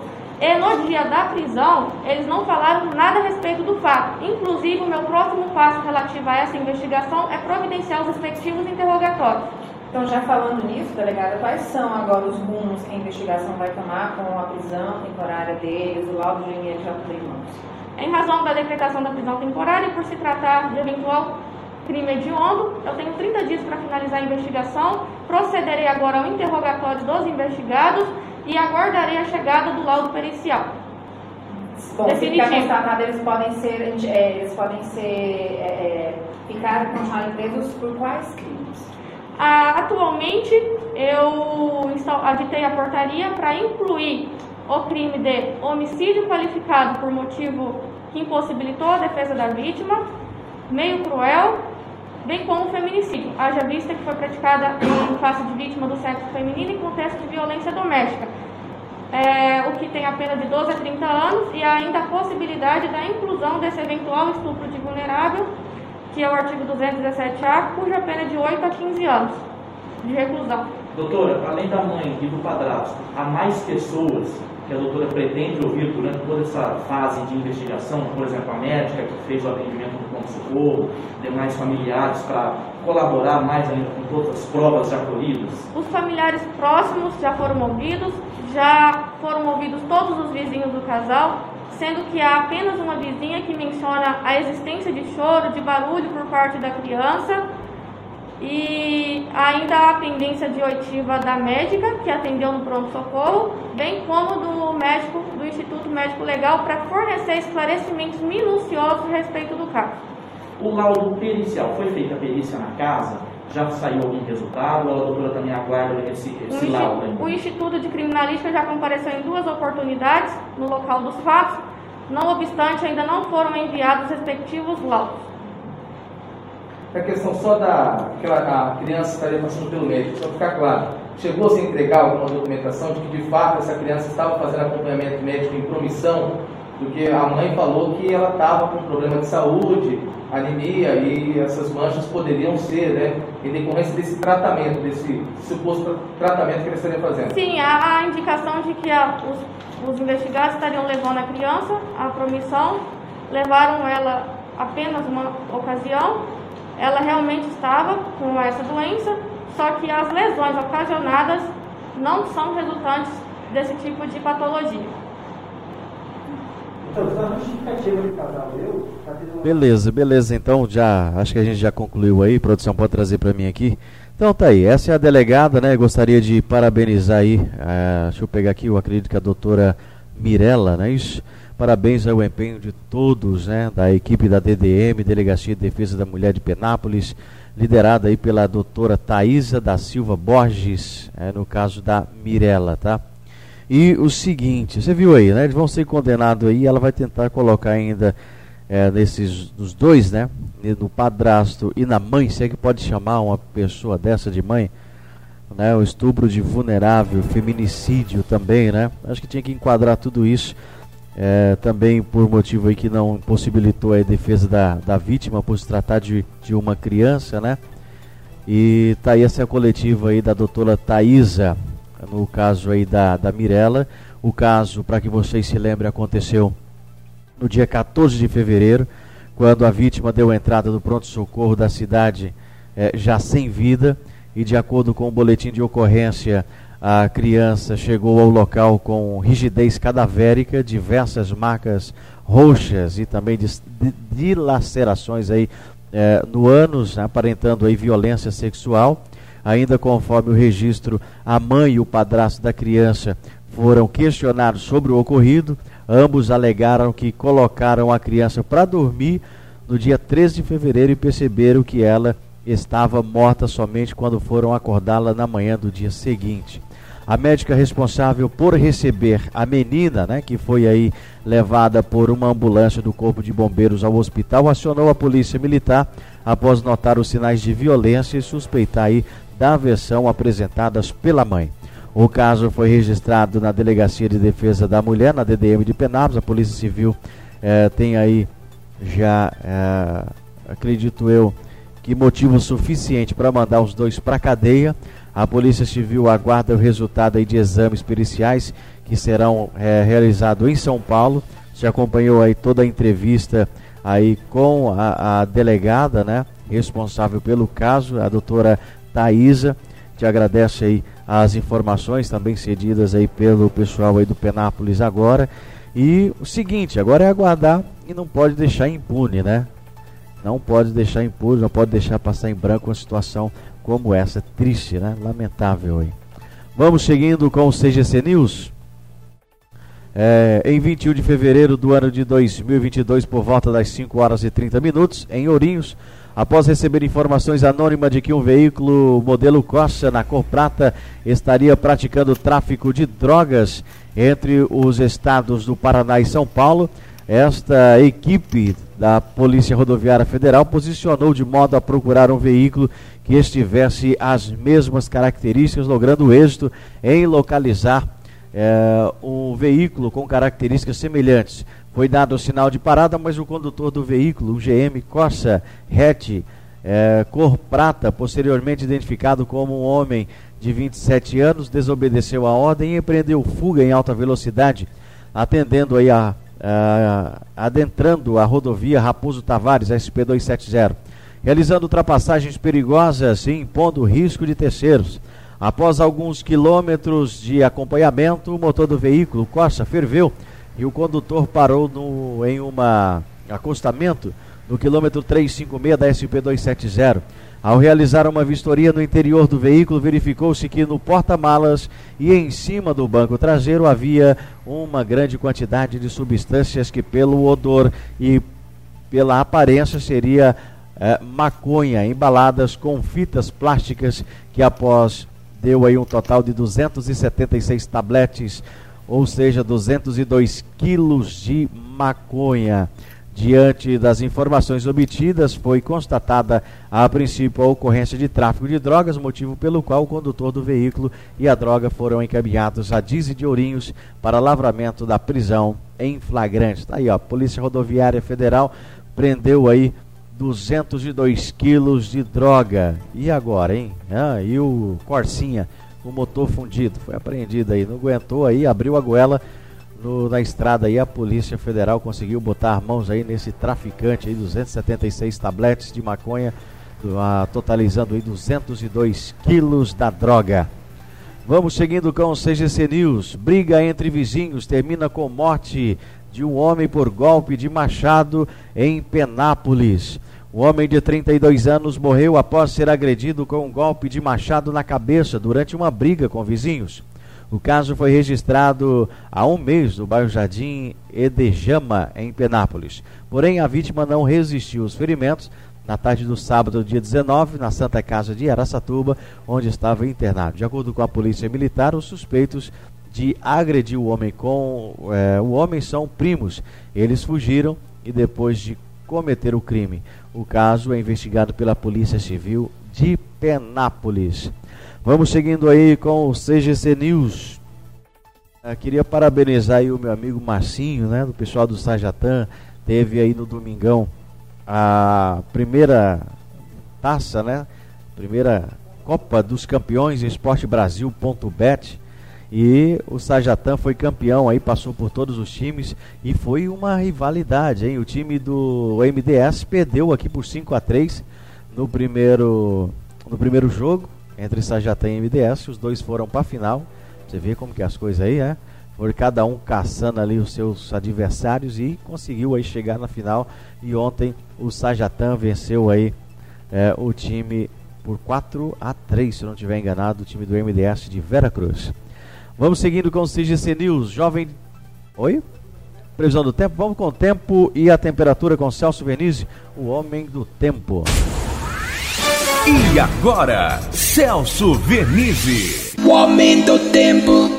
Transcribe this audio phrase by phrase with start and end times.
[0.41, 4.23] E no dia da prisão, eles não falaram nada a respeito do fato.
[4.23, 9.43] Inclusive, o meu próximo passo relativo a essa investigação é providenciar os respectivos interrogatórios.
[9.89, 14.15] Então, já falando nisso, delegada, quais são agora os rumos que a investigação vai tomar
[14.15, 17.72] com a prisão temporária deles, o laudo de linha de mãos?
[17.97, 21.37] Em razão da decretação da prisão temporária por se tratar de eventual
[21.85, 27.27] crime hediondo, eu tenho 30 dias para finalizar a investigação, procederei agora ao interrogatório dos
[27.27, 28.07] investigados
[28.45, 30.65] e aguardarei a chegada do laudo pericial.
[31.95, 32.47] Bom, Definitivo.
[32.47, 37.95] se constatado, eles podem ser, é, eles podem ser, é, é ficar continuar presos por
[37.97, 38.91] quais crimes?
[39.37, 40.53] Ah, atualmente,
[40.95, 41.91] eu
[42.23, 44.29] aditei a portaria para incluir
[44.67, 50.03] o crime de homicídio qualificado por motivo que impossibilitou a defesa da vítima,
[50.69, 51.57] meio cruel,
[52.25, 56.71] bem como feminicídio, haja vista que foi praticada em face de vítima do sexo feminino
[56.71, 58.27] em contexto de violência doméstica,
[59.11, 62.87] é, o que tem a pena de 12 a 30 anos e ainda a possibilidade
[62.87, 65.45] da inclusão desse eventual estupro de vulnerável,
[66.13, 69.35] que é o artigo 217-A, cuja pena é de 8 a 15 anos
[70.05, 70.65] de reclusão.
[70.95, 74.39] Doutora, além da mãe e do padrasto, há mais pessoas
[74.73, 79.03] que a doutora pretende ouvir durante toda essa fase de investigação, por exemplo, a médica
[79.03, 80.89] que fez o atendimento no pronto-socorro,
[81.21, 85.71] demais familiares para colaborar mais ainda com todas as provas já colhidas?
[85.75, 88.13] Os familiares próximos já foram ouvidos,
[88.53, 93.55] já foram ouvidos todos os vizinhos do casal, sendo que há apenas uma vizinha que
[93.55, 97.43] menciona a existência de choro, de barulho por parte da criança
[98.43, 104.73] e ainda a pendência de oitiva da médica que atendeu no pronto-socorro, bem como do
[104.73, 109.93] médico do Instituto Médico Legal para fornecer esclarecimentos minuciosos a respeito do caso.
[110.59, 113.17] O laudo pericial, foi feita a perícia na casa?
[113.53, 117.05] Já saiu algum resultado ou a doutora também aguarda esse, esse o laudo?
[117.05, 117.23] Ainda?
[117.23, 121.59] O Instituto de Criminalística já compareceu em duas oportunidades no local dos fatos,
[122.09, 125.32] não obstante ainda não foram enviados os respectivos laudos
[126.99, 130.87] a questão só da que a criança estaria passando pelo médico, só ficar claro.
[131.17, 135.23] Chegou a se entregar alguma documentação de que de fato essa criança estava fazendo acompanhamento
[135.23, 136.39] médico em promissão,
[136.79, 139.99] porque a mãe falou que ela estava com problema de saúde,
[140.31, 146.67] anemia e essas manchas poderiam ser, né, em decorrência desse tratamento, desse suposto tratamento que
[146.67, 147.33] ela estaria fazendo.
[147.33, 152.09] Sim, há a indicação de que a, os, os investigados estariam levando a criança à
[152.09, 152.79] promissão,
[153.31, 154.27] levaram ela
[154.57, 156.32] apenas uma ocasião
[156.77, 159.17] ela realmente estava com essa doença,
[159.55, 161.41] só que as lesões ocasionadas
[161.97, 163.11] não são resultantes
[163.53, 165.03] desse tipo de patologia.
[169.43, 170.35] Beleza, beleza.
[170.35, 172.39] Então já acho que a gente já concluiu aí.
[172.39, 173.77] produção pode trazer para mim aqui.
[174.15, 174.63] Então tá aí.
[174.63, 175.75] Essa é a delegada, né?
[175.75, 177.37] Gostaria de parabenizar aí.
[177.37, 178.67] Uh, deixa eu pegar aqui.
[178.67, 179.75] Eu acredito que a doutora
[180.15, 181.23] Mirella, não é isso?
[181.57, 186.33] Parabéns ao empenho de todos, né, da equipe da DDM, Delegacia de Defesa da Mulher
[186.33, 187.15] de Penápolis,
[187.55, 192.99] liderada aí pela doutora Thaisa da Silva Borges, é, no caso da Mirella, tá?
[193.69, 195.43] E o seguinte, você viu aí, né?
[195.43, 198.15] Eles vão ser condenados aí, ela vai tentar colocar ainda
[198.67, 200.29] é, nesses nos dois, né?
[200.79, 204.71] No padrasto e na mãe, se é que pode chamar uma pessoa dessa de mãe,
[205.55, 205.75] né?
[205.75, 208.91] O estupro de vulnerável, feminicídio também, né?
[209.03, 210.55] Acho que tinha que enquadrar tudo isso
[211.15, 215.67] é, também por motivo aí que não possibilitou a defesa da, da vítima por se
[215.67, 217.57] tratar de, de uma criança, né?
[218.47, 221.55] E tá aí essa coletiva aí da doutora Thaisa,
[222.11, 223.87] no caso aí da, da Mirella.
[224.21, 226.53] O caso, para que vocês se lembrem, aconteceu
[227.39, 228.87] no dia 14 de fevereiro,
[229.35, 232.33] quando a vítima deu entrada no pronto-socorro da cidade
[232.75, 233.97] eh, já sem vida
[234.35, 236.45] e de acordo com o boletim de ocorrência,
[236.85, 241.93] a criança chegou ao local com rigidez cadavérica, diversas marcas
[242.25, 243.39] roxas e também
[244.11, 245.49] dilacerações aí
[245.93, 249.01] eh, no ânus, aparentando aí violência sexual.
[249.45, 253.17] Ainda conforme o registro, a mãe e o padrasto da criança
[253.55, 255.57] foram questionados sobre o ocorrido.
[255.87, 259.21] Ambos alegaram que colocaram a criança para dormir
[259.69, 262.13] no dia 13 de fevereiro e perceberam que ela
[262.45, 266.61] estava morta somente quando foram acordá-la na manhã do dia seguinte.
[267.05, 270.93] A médica responsável por receber a menina, né, que foi aí
[271.25, 275.91] levada por uma ambulância do Corpo de Bombeiros ao hospital, acionou a polícia militar
[276.25, 279.03] após notar os sinais de violência e suspeitar aí
[279.37, 281.51] da versão apresentadas pela mãe.
[281.93, 286.17] O caso foi registrado na Delegacia de Defesa da Mulher, na DDM de Penápolis.
[286.17, 286.95] A Polícia Civil
[287.41, 288.27] eh, tem aí
[288.81, 290.05] já, eh,
[290.49, 291.33] acredito eu,
[291.83, 294.75] que motivo suficiente para mandar os dois para cadeia.
[295.15, 300.55] A Polícia Civil aguarda o resultado aí de exames periciais que serão é, realizados em
[300.55, 301.21] São Paulo.
[301.53, 303.47] Você acompanhou aí toda a entrevista
[303.83, 308.59] aí com a, a delegada, né, responsável pelo caso, a doutora
[308.91, 309.55] Thaisa.
[309.95, 315.29] Te agradece aí as informações também cedidas aí pelo pessoal aí do Penápolis agora.
[315.75, 319.45] E o seguinte, agora é aguardar e não pode deixar impune, né?
[320.23, 323.31] não pode deixar impuro, não pode deixar passar em branco uma situação
[323.63, 324.21] como essa.
[324.21, 324.95] Triste, né?
[325.01, 325.89] Lamentável aí.
[326.55, 328.53] Vamos seguindo com o CGC News.
[329.95, 334.31] É, em 21 de fevereiro do ano de 2022, por volta das 5 horas e
[334.31, 335.77] 30 minutos, em Ourinhos,
[336.15, 340.73] após receber informações anônimas de que um veículo modelo Corsa na cor prata
[341.05, 343.63] estaria praticando tráfico de drogas
[343.95, 346.69] entre os estados do Paraná e São Paulo,
[347.07, 352.69] esta equipe da Polícia Rodoviária Federal posicionou de modo a procurar um veículo
[353.03, 357.87] que estivesse as mesmas características, logrando êxito em localizar
[358.33, 361.45] é, um veículo com características semelhantes.
[361.73, 366.23] Foi dado o sinal de parada, mas o condutor do veículo, o GM Corsa hatch,
[366.63, 370.07] é, cor prata, posteriormente identificado como um homem
[370.39, 374.67] de 27 anos, desobedeceu a ordem e empreendeu fuga em alta velocidade,
[375.13, 380.75] atendendo aí a uh, adentrando a rodovia Raposo Tavares, SP270,
[381.23, 384.99] realizando ultrapassagens perigosas e impondo risco de terceiros.
[385.39, 390.11] Após alguns quilômetros de acompanhamento, o motor do veículo, Corsa, ferveu
[390.57, 392.51] e o condutor parou no, em um
[393.29, 394.13] acostamento
[394.49, 397.01] no quilômetro 356 da SP270.
[397.41, 402.73] Ao realizar uma vistoria no interior do veículo, verificou-se que no porta-malas e em cima
[402.73, 408.21] do banco traseiro havia uma grande quantidade de substâncias que, pelo odor e
[408.89, 410.37] pela aparência, seria
[410.79, 415.07] é, maconha, embaladas com fitas plásticas, que após
[415.41, 418.43] deu aí um total de 276 tabletes,
[418.87, 422.69] ou seja, 202 quilos de maconha.
[423.15, 429.35] Diante das informações obtidas, foi constatada a princípio a ocorrência de tráfico de drogas, motivo
[429.35, 433.71] pelo qual o condutor do veículo e a droga foram encaminhados a Dize de Ourinhos
[434.01, 436.61] para lavramento da prisão em flagrante.
[436.61, 438.51] Está aí, ó, Polícia Rodoviária Federal
[438.95, 439.73] prendeu aí
[440.23, 442.77] 202 quilos de droga.
[442.95, 443.73] E agora, hein?
[443.91, 445.49] Ah, e o Corsinha,
[445.83, 449.21] o motor fundido, foi apreendido aí, não aguentou aí, abriu a goela
[449.83, 455.17] no, na estrada aí a Polícia Federal conseguiu botar mãos aí nesse traficante aí, 276
[455.17, 456.33] tabletes de maconha,
[456.85, 460.49] uh, totalizando aí 202 quilos da droga.
[461.27, 463.15] Vamos seguindo com o CGC News.
[463.15, 465.77] Briga entre vizinhos termina com morte
[466.13, 469.99] de um homem por golpe de machado em Penápolis.
[470.35, 474.63] O homem de 32 anos morreu após ser agredido com um golpe de machado na
[474.63, 476.83] cabeça durante uma briga com vizinhos.
[477.29, 482.81] O caso foi registrado há um mês no bairro Jardim Edejama, em Penápolis.
[483.11, 485.29] Porém, a vítima não resistiu aos ferimentos
[485.67, 490.35] na tarde do sábado, dia 19, na Santa Casa de Araçatuba, onde estava internado.
[490.35, 492.51] De acordo com a polícia militar, os suspeitos
[492.91, 496.41] de agredir o homem com é, o homem são primos.
[496.75, 499.81] Eles fugiram e depois de cometer o crime.
[500.13, 504.31] O caso é investigado pela Polícia Civil de Penápolis.
[504.83, 507.41] Vamos seguindo aí com o CGC News.
[508.43, 512.27] Eu ah, queria parabenizar aí o meu amigo Marcinho, né, do pessoal do Sajatan.
[512.65, 513.87] Teve aí no domingão
[514.45, 516.01] a primeira
[516.81, 517.47] taça, né?
[517.95, 518.49] Primeira
[518.83, 521.79] Copa dos Campeões Esporte Brasil.bet.
[522.35, 527.67] E o Sajatan foi campeão aí, passou por todos os times e foi uma rivalidade,
[527.67, 527.77] hein?
[527.77, 531.03] O time do MDS perdeu aqui por 5 a 3
[531.55, 532.71] no primeiro
[533.07, 536.63] no primeiro jogo entre Sajatan e MDS, os dois foram para a final.
[537.07, 538.35] Você vê como que as coisas aí, é?
[538.75, 543.27] Foi cada um caçando ali os seus adversários e conseguiu aí chegar na final.
[543.61, 545.93] E ontem o Sajatan venceu aí
[546.51, 547.47] é, o time
[547.83, 551.71] por 4 a 3, se não estiver enganado, o time do MDS de Veracruz.
[552.37, 553.89] Vamos seguindo com o CGC News.
[553.89, 554.27] Jovem.
[554.97, 555.21] Oi?
[555.95, 556.55] Previsão do tempo.
[556.57, 560.83] Vamos com o tempo e a temperatura com Celso Vernizzi, o homem do tempo.
[562.45, 565.75] E agora, Celso Vernizzi.
[565.79, 567.29] O homem do tempo.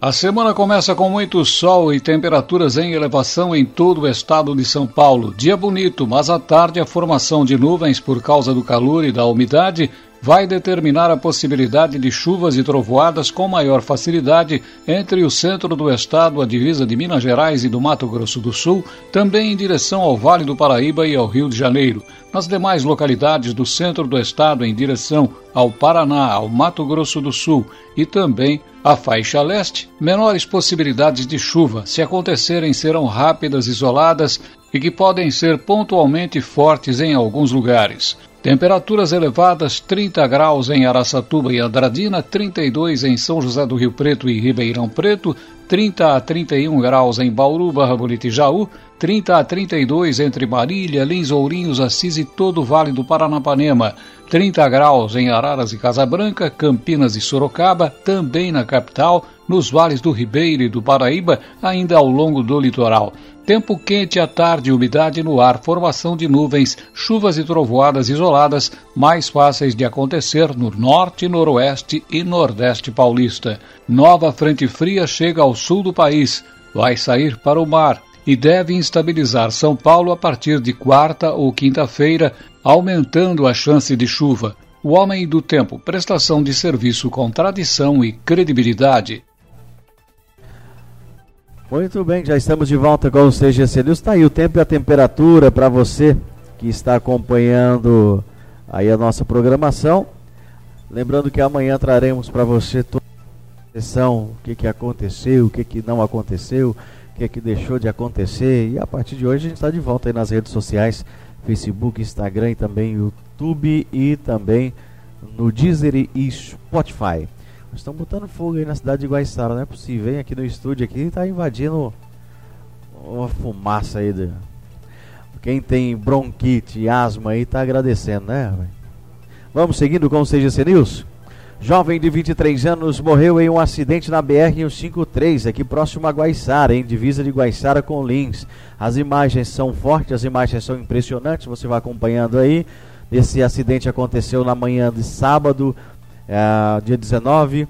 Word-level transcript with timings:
A 0.00 0.10
semana 0.10 0.52
começa 0.52 0.96
com 0.96 1.08
muito 1.08 1.44
sol 1.44 1.94
e 1.94 2.00
temperaturas 2.00 2.76
em 2.76 2.92
elevação 2.92 3.54
em 3.54 3.64
todo 3.64 4.00
o 4.00 4.08
estado 4.08 4.56
de 4.56 4.64
São 4.64 4.84
Paulo. 4.84 5.32
Dia 5.32 5.56
bonito, 5.56 6.08
mas 6.08 6.28
à 6.28 6.40
tarde 6.40 6.80
a 6.80 6.84
formação 6.84 7.44
de 7.44 7.56
nuvens 7.56 8.00
por 8.00 8.20
causa 8.20 8.52
do 8.52 8.64
calor 8.64 9.04
e 9.04 9.12
da 9.12 9.24
umidade 9.24 9.88
vai 10.22 10.46
determinar 10.46 11.10
a 11.10 11.16
possibilidade 11.16 11.98
de 11.98 12.08
chuvas 12.08 12.56
e 12.56 12.62
trovoadas 12.62 13.28
com 13.28 13.48
maior 13.48 13.82
facilidade 13.82 14.62
entre 14.86 15.24
o 15.24 15.30
centro 15.30 15.74
do 15.74 15.90
estado, 15.92 16.40
a 16.40 16.46
divisa 16.46 16.86
de 16.86 16.94
Minas 16.94 17.24
Gerais 17.24 17.64
e 17.64 17.68
do 17.68 17.80
Mato 17.80 18.06
Grosso 18.06 18.38
do 18.38 18.52
Sul, 18.52 18.84
também 19.10 19.52
em 19.52 19.56
direção 19.56 20.00
ao 20.00 20.16
Vale 20.16 20.44
do 20.44 20.54
Paraíba 20.54 21.08
e 21.08 21.16
ao 21.16 21.26
Rio 21.26 21.48
de 21.48 21.56
Janeiro. 21.56 22.04
Nas 22.32 22.46
demais 22.46 22.84
localidades 22.84 23.52
do 23.52 23.66
centro 23.66 24.06
do 24.06 24.16
estado, 24.16 24.64
em 24.64 24.72
direção 24.72 25.28
ao 25.52 25.72
Paraná, 25.72 26.30
ao 26.32 26.48
Mato 26.48 26.86
Grosso 26.86 27.20
do 27.20 27.32
Sul 27.32 27.66
e 27.96 28.06
também 28.06 28.60
à 28.84 28.94
faixa 28.94 29.42
leste, 29.42 29.90
menores 30.00 30.44
possibilidades 30.44 31.26
de 31.26 31.38
chuva. 31.38 31.82
Se 31.84 32.00
acontecerem, 32.00 32.72
serão 32.72 33.06
rápidas, 33.06 33.66
isoladas 33.66 34.40
e 34.72 34.78
que 34.78 34.90
podem 34.90 35.32
ser 35.32 35.58
pontualmente 35.58 36.40
fortes 36.40 37.00
em 37.00 37.12
alguns 37.12 37.50
lugares. 37.50 38.16
Temperaturas 38.42 39.12
elevadas: 39.12 39.78
30 39.78 40.26
graus 40.26 40.68
em 40.68 40.84
Araçatuba 40.84 41.52
e 41.52 41.60
Andradina, 41.60 42.20
32 42.20 43.04
em 43.04 43.16
São 43.16 43.40
José 43.40 43.64
do 43.64 43.76
Rio 43.76 43.92
Preto 43.92 44.28
e 44.28 44.40
Ribeirão 44.40 44.88
Preto, 44.88 45.36
30 45.68 46.16
a 46.16 46.20
31 46.20 46.80
graus 46.80 47.20
em 47.20 47.30
Bauru, 47.30 47.70
Barra 47.70 47.96
Bonita 47.96 48.26
e 48.26 48.30
Jaú, 48.32 48.68
30 48.98 49.36
a 49.36 49.44
32 49.44 50.18
entre 50.18 50.44
Marília, 50.44 51.04
Lins, 51.04 51.30
Ourinhos, 51.30 51.78
Assis 51.78 52.16
e 52.16 52.24
todo 52.24 52.62
o 52.62 52.64
Vale 52.64 52.90
do 52.90 53.04
Paranapanema, 53.04 53.94
30 54.28 54.68
graus 54.68 55.14
em 55.14 55.30
Araras 55.30 55.72
e 55.72 55.78
Casabranca, 55.78 56.50
Campinas 56.50 57.14
e 57.14 57.20
Sorocaba, 57.20 57.90
também 57.90 58.50
na 58.50 58.64
capital, 58.64 59.24
nos 59.52 59.70
vales 59.70 60.00
do 60.00 60.10
Ribeiro 60.10 60.62
e 60.62 60.68
do 60.68 60.82
Paraíba, 60.82 61.38
ainda 61.62 61.96
ao 61.96 62.06
longo 62.06 62.42
do 62.42 62.58
litoral. 62.58 63.12
Tempo 63.44 63.78
quente 63.78 64.18
à 64.18 64.26
tarde, 64.26 64.72
umidade 64.72 65.22
no 65.22 65.40
ar, 65.40 65.60
formação 65.62 66.16
de 66.16 66.26
nuvens, 66.26 66.78
chuvas 66.94 67.36
e 67.36 67.44
trovoadas 67.44 68.08
isoladas, 68.08 68.72
mais 68.96 69.28
fáceis 69.28 69.74
de 69.74 69.84
acontecer 69.84 70.56
no 70.56 70.70
norte, 70.70 71.28
noroeste 71.28 72.02
e 72.10 72.24
nordeste 72.24 72.90
paulista. 72.90 73.60
Nova 73.86 74.32
frente 74.32 74.66
fria 74.66 75.06
chega 75.06 75.42
ao 75.42 75.54
sul 75.54 75.82
do 75.82 75.92
país, 75.92 76.42
vai 76.74 76.96
sair 76.96 77.36
para 77.36 77.60
o 77.60 77.66
mar 77.66 78.00
e 78.26 78.34
deve 78.34 78.72
instabilizar 78.72 79.50
São 79.50 79.76
Paulo 79.76 80.12
a 80.12 80.16
partir 80.16 80.60
de 80.60 80.72
quarta 80.72 81.32
ou 81.32 81.52
quinta-feira, 81.52 82.32
aumentando 82.64 83.46
a 83.46 83.52
chance 83.52 83.94
de 83.96 84.06
chuva. 84.06 84.56
O 84.84 84.92
Homem 84.94 85.28
do 85.28 85.42
Tempo, 85.42 85.78
prestação 85.78 86.42
de 86.42 86.54
serviço 86.54 87.10
com 87.10 87.30
tradição 87.30 88.04
e 88.04 88.12
credibilidade. 88.12 89.22
Muito 91.72 92.04
bem, 92.04 92.22
já 92.22 92.36
estamos 92.36 92.68
de 92.68 92.76
volta 92.76 93.10
com 93.10 93.26
o 93.26 93.32
CGC 93.32 93.82
News. 93.82 93.98
Está 93.98 94.12
aí 94.12 94.22
o 94.26 94.28
tempo 94.28 94.58
e 94.58 94.60
a 94.60 94.64
temperatura 94.66 95.50
para 95.50 95.70
você 95.70 96.14
que 96.58 96.68
está 96.68 96.96
acompanhando 96.96 98.22
aí 98.68 98.90
a 98.90 98.96
nossa 98.98 99.24
programação. 99.24 100.06
Lembrando 100.90 101.30
que 101.30 101.40
amanhã 101.40 101.78
traremos 101.78 102.28
para 102.28 102.44
você 102.44 102.82
toda 102.82 103.02
a 103.56 103.72
sessão, 103.72 104.16
o 104.18 104.36
que, 104.44 104.54
que 104.54 104.66
aconteceu, 104.66 105.46
o 105.46 105.48
que, 105.48 105.64
que 105.64 105.82
não 105.86 106.02
aconteceu, 106.02 106.72
o 106.72 107.18
que, 107.18 107.26
que 107.26 107.40
deixou 107.40 107.78
de 107.78 107.88
acontecer. 107.88 108.68
E 108.68 108.78
a 108.78 108.86
partir 108.86 109.16
de 109.16 109.26
hoje 109.26 109.46
a 109.46 109.48
gente 109.48 109.56
está 109.56 109.70
de 109.70 109.80
volta 109.80 110.10
aí 110.10 110.12
nas 110.12 110.28
redes 110.28 110.52
sociais, 110.52 111.06
Facebook, 111.46 112.02
Instagram 112.02 112.50
e 112.50 112.54
também 112.54 112.96
YouTube 112.96 113.86
e 113.90 114.16
também 114.16 114.74
no 115.38 115.50
Deezer 115.50 115.94
e 116.14 116.30
Spotify. 116.30 117.26
Estão 117.74 117.94
botando 117.94 118.28
fogo 118.28 118.58
aí 118.58 118.64
na 118.66 118.74
cidade 118.74 119.00
de 119.00 119.08
Guaiçara, 119.08 119.54
não 119.54 119.62
é 119.62 119.66
possível. 119.66 120.12
Vem 120.12 120.18
aqui 120.18 120.34
no 120.34 120.44
estúdio 120.44 120.84
aqui 120.84 121.10
tá 121.10 121.26
invadindo 121.26 121.92
uma 123.02 123.28
fumaça 123.28 124.00
aí. 124.00 124.12
Do... 124.12 124.32
Quem 125.40 125.60
tem 125.60 125.96
bronquite 125.96 126.80
e 126.80 126.88
asma 126.88 127.32
aí 127.32 127.46
tá 127.46 127.60
agradecendo, 127.60 128.26
né? 128.26 128.54
Vamos 129.54 129.76
seguindo 129.76 130.08
com 130.08 130.20
o 130.20 130.26
CGC 130.26 130.64
News. 130.64 131.06
Jovem 131.60 131.98
de 131.98 132.10
23 132.10 132.66
anos 132.66 133.00
morreu 133.00 133.40
em 133.40 133.48
um 133.48 133.58
acidente 133.58 134.10
na 134.10 134.20
BR-153, 134.20 135.48
aqui 135.48 135.62
próximo 135.62 136.08
a 136.08 136.10
Guaiçara, 136.10 136.74
em 136.74 136.84
divisa 136.84 137.22
de 137.22 137.30
Guaiçara 137.30 137.80
com 137.80 138.04
Lins. 138.04 138.46
As 138.78 138.96
imagens 138.96 139.48
são 139.48 139.72
fortes, 139.72 140.12
as 140.12 140.24
imagens 140.24 140.64
são 140.64 140.76
impressionantes, 140.76 141.46
você 141.46 141.68
vai 141.68 141.78
acompanhando 141.78 142.36
aí. 142.36 142.66
Esse 143.12 143.42
acidente 143.42 143.88
aconteceu 143.88 144.42
na 144.42 144.54
manhã 144.54 144.92
de 144.92 145.04
sábado, 145.04 145.76
é, 146.28 146.80
dia 146.84 146.96
19. 146.96 147.66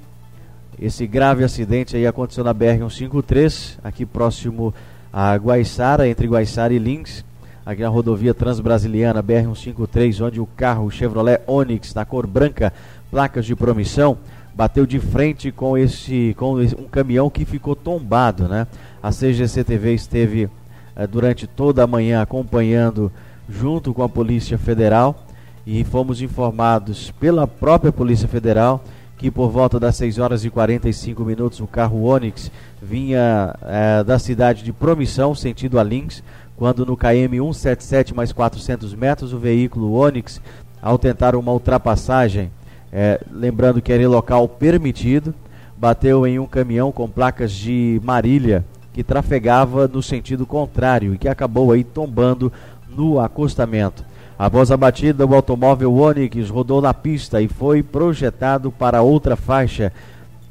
Esse 0.81 1.07
grave 1.07 1.45
acidente 1.45 1.97
aí 1.97 2.07
aconteceu 2.07 2.43
na 2.43 2.55
BR-153, 2.55 3.79
aqui 3.85 4.05
próximo 4.05 4.75
a 5.13 5.37
Guaiçara, 5.37 6.09
entre 6.09 6.27
Guaiçara 6.27 6.73
e 6.73 6.79
Lins, 6.79 7.25
aqui 7.65 7.83
na 7.83 7.89
rodovia 7.89 8.35
Transbrasiliana 8.35 9.23
BR-153, 9.23 10.25
onde 10.25 10.41
o 10.41 10.47
carro 10.47 10.91
Chevrolet 10.91 11.41
Onix, 11.47 11.95
na 11.95 12.05
cor 12.05 12.27
branca, 12.27 12.73
placas 13.11 13.47
de 13.47 13.55
promissão, 13.55 14.19
bateu 14.55 14.87
de 14.87 14.99
frente 14.99 15.53
com 15.53 15.77
esse 15.79 16.35
com 16.37 16.57
um 16.57 16.89
caminhão 16.91 17.31
que 17.31 17.45
ficou 17.45 17.77
tombado, 17.77 18.49
né? 18.49 18.67
A 19.03 19.11
CGC 19.11 19.65
TV 19.65 19.95
esteve 19.95 20.49
eh, 20.97 21.07
durante 21.07 21.47
toda 21.47 21.83
a 21.83 21.87
manhã 21.87 22.21
acompanhando 22.21 23.11
junto 23.49 23.95
com 23.95 24.03
a 24.03 24.09
Polícia 24.09 24.59
Federal 24.59 25.27
e 25.67 25.85
fomos 25.85 26.21
informados 26.21 27.11
pela 27.13 27.47
própria 27.47 27.93
Polícia 27.93 28.29
Federal 28.29 28.83
que 29.23 29.31
por 29.31 29.51
volta 29.51 29.79
das 29.79 29.95
6 29.95 30.19
horas 30.19 30.45
e 30.45 30.51
45 30.51 31.25
minutos 31.25 31.61
o 31.61 31.67
carro 31.69 32.03
Onix 32.03 32.51
vinha 32.83 33.55
é, 33.63 34.03
da 34.03 34.19
cidade 34.19 34.65
de 34.65 34.73
Promissão, 34.73 35.33
sentido 35.33 35.79
a 35.79 35.85
Lins, 35.85 36.25
quando 36.57 36.85
no 36.85 36.97
KM 36.97 37.31
177 37.31 38.17
mais 38.17 38.33
400 38.33 38.93
metros 38.95 39.33
o 39.33 39.39
veículo 39.39 39.93
Onix, 39.93 40.41
ao 40.83 40.99
tentar 40.99 41.37
uma 41.37 41.53
ultrapassagem, 41.53 42.51
é, 42.93 43.21
lembrando 43.31 43.81
que 43.81 43.93
era 43.93 44.03
em 44.03 44.07
local 44.07 44.49
permitido, 44.49 45.33
bateu 45.77 46.27
em 46.27 46.41
um 46.41 46.47
caminhão 46.47 46.91
com 46.91 47.09
placas 47.09 47.53
de 47.53 48.01
Marília 48.03 48.65
que 48.93 49.05
trafegava 49.05 49.87
no 49.87 50.03
sentido 50.03 50.45
contrário 50.45 51.15
e 51.15 51.19
que 51.19 51.29
acabou 51.29 51.71
aí 51.71 51.85
tombando 51.85 52.53
no 52.89 53.21
acostamento. 53.21 54.05
Após 54.39 54.71
a 54.71 54.77
batida, 54.77 55.27
o 55.27 55.35
automóvel 55.35 55.95
Onix 55.95 56.49
rodou 56.49 56.81
na 56.81 56.95
pista 56.95 57.41
e 57.41 57.49
foi 57.49 57.83
projetado 57.83 58.73
para 58.73 59.03
outra 59.03 59.37
faixa 59.37 59.93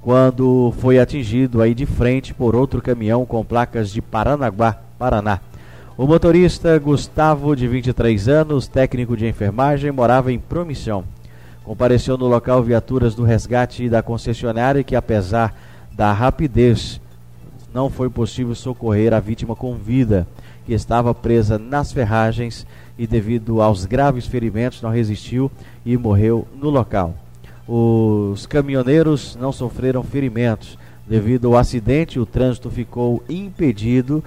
quando 0.02 0.74
foi 0.80 1.00
atingido 1.00 1.62
aí 1.62 1.76
de 1.76 1.86
frente 1.86 2.34
por 2.34 2.56
outro 2.56 2.82
caminhão 2.82 3.26
com 3.26 3.44
placas 3.46 3.92
de 3.92 4.02
Paranaguá, 4.02 4.78
Paraná. 4.98 5.40
O 5.98 6.08
motorista 6.08 6.80
Gustavo, 6.80 7.56
de 7.56 7.68
23 7.68 8.28
anos, 8.28 8.68
técnico 8.68 9.16
de 9.16 9.28
enfermagem, 9.28 9.92
morava 9.92 10.32
em 10.32 10.40
Promissão. 10.40 11.04
Compareceu 11.64 12.18
no 12.18 12.28
local 12.28 12.64
viaturas 12.64 13.14
do 13.14 13.24
resgate 13.24 13.88
da 13.88 14.02
concessionária 14.02 14.84
que, 14.84 14.96
apesar 14.96 15.54
da 15.92 16.12
rapidez, 16.12 17.00
não 17.72 17.90
foi 17.90 18.10
possível 18.10 18.56
socorrer 18.56 19.14
a 19.14 19.20
vítima 19.20 19.56
com 19.56 19.76
vida, 19.76 20.26
que 20.66 20.74
estava 20.74 21.14
presa 21.14 21.60
nas 21.60 21.92
ferragens 21.92 22.66
e, 23.02 23.08
devido 23.08 23.64
aos 23.64 23.84
graves 23.84 24.28
ferimentos, 24.28 24.80
não 24.80 24.92
resistiu 24.92 25.52
e 25.84 25.98
morreu 25.98 26.48
no 26.56 26.70
local. 26.70 27.16
Os 27.68 28.46
caminhoneiros 28.46 29.36
não 29.42 29.52
sofreram 29.52 30.04
ferimentos. 30.04 30.78
Devido 31.08 31.48
ao 31.48 31.58
acidente, 31.58 32.20
o 32.20 32.28
trânsito 32.28 32.70
ficou 32.70 33.24
impedido 33.28 34.24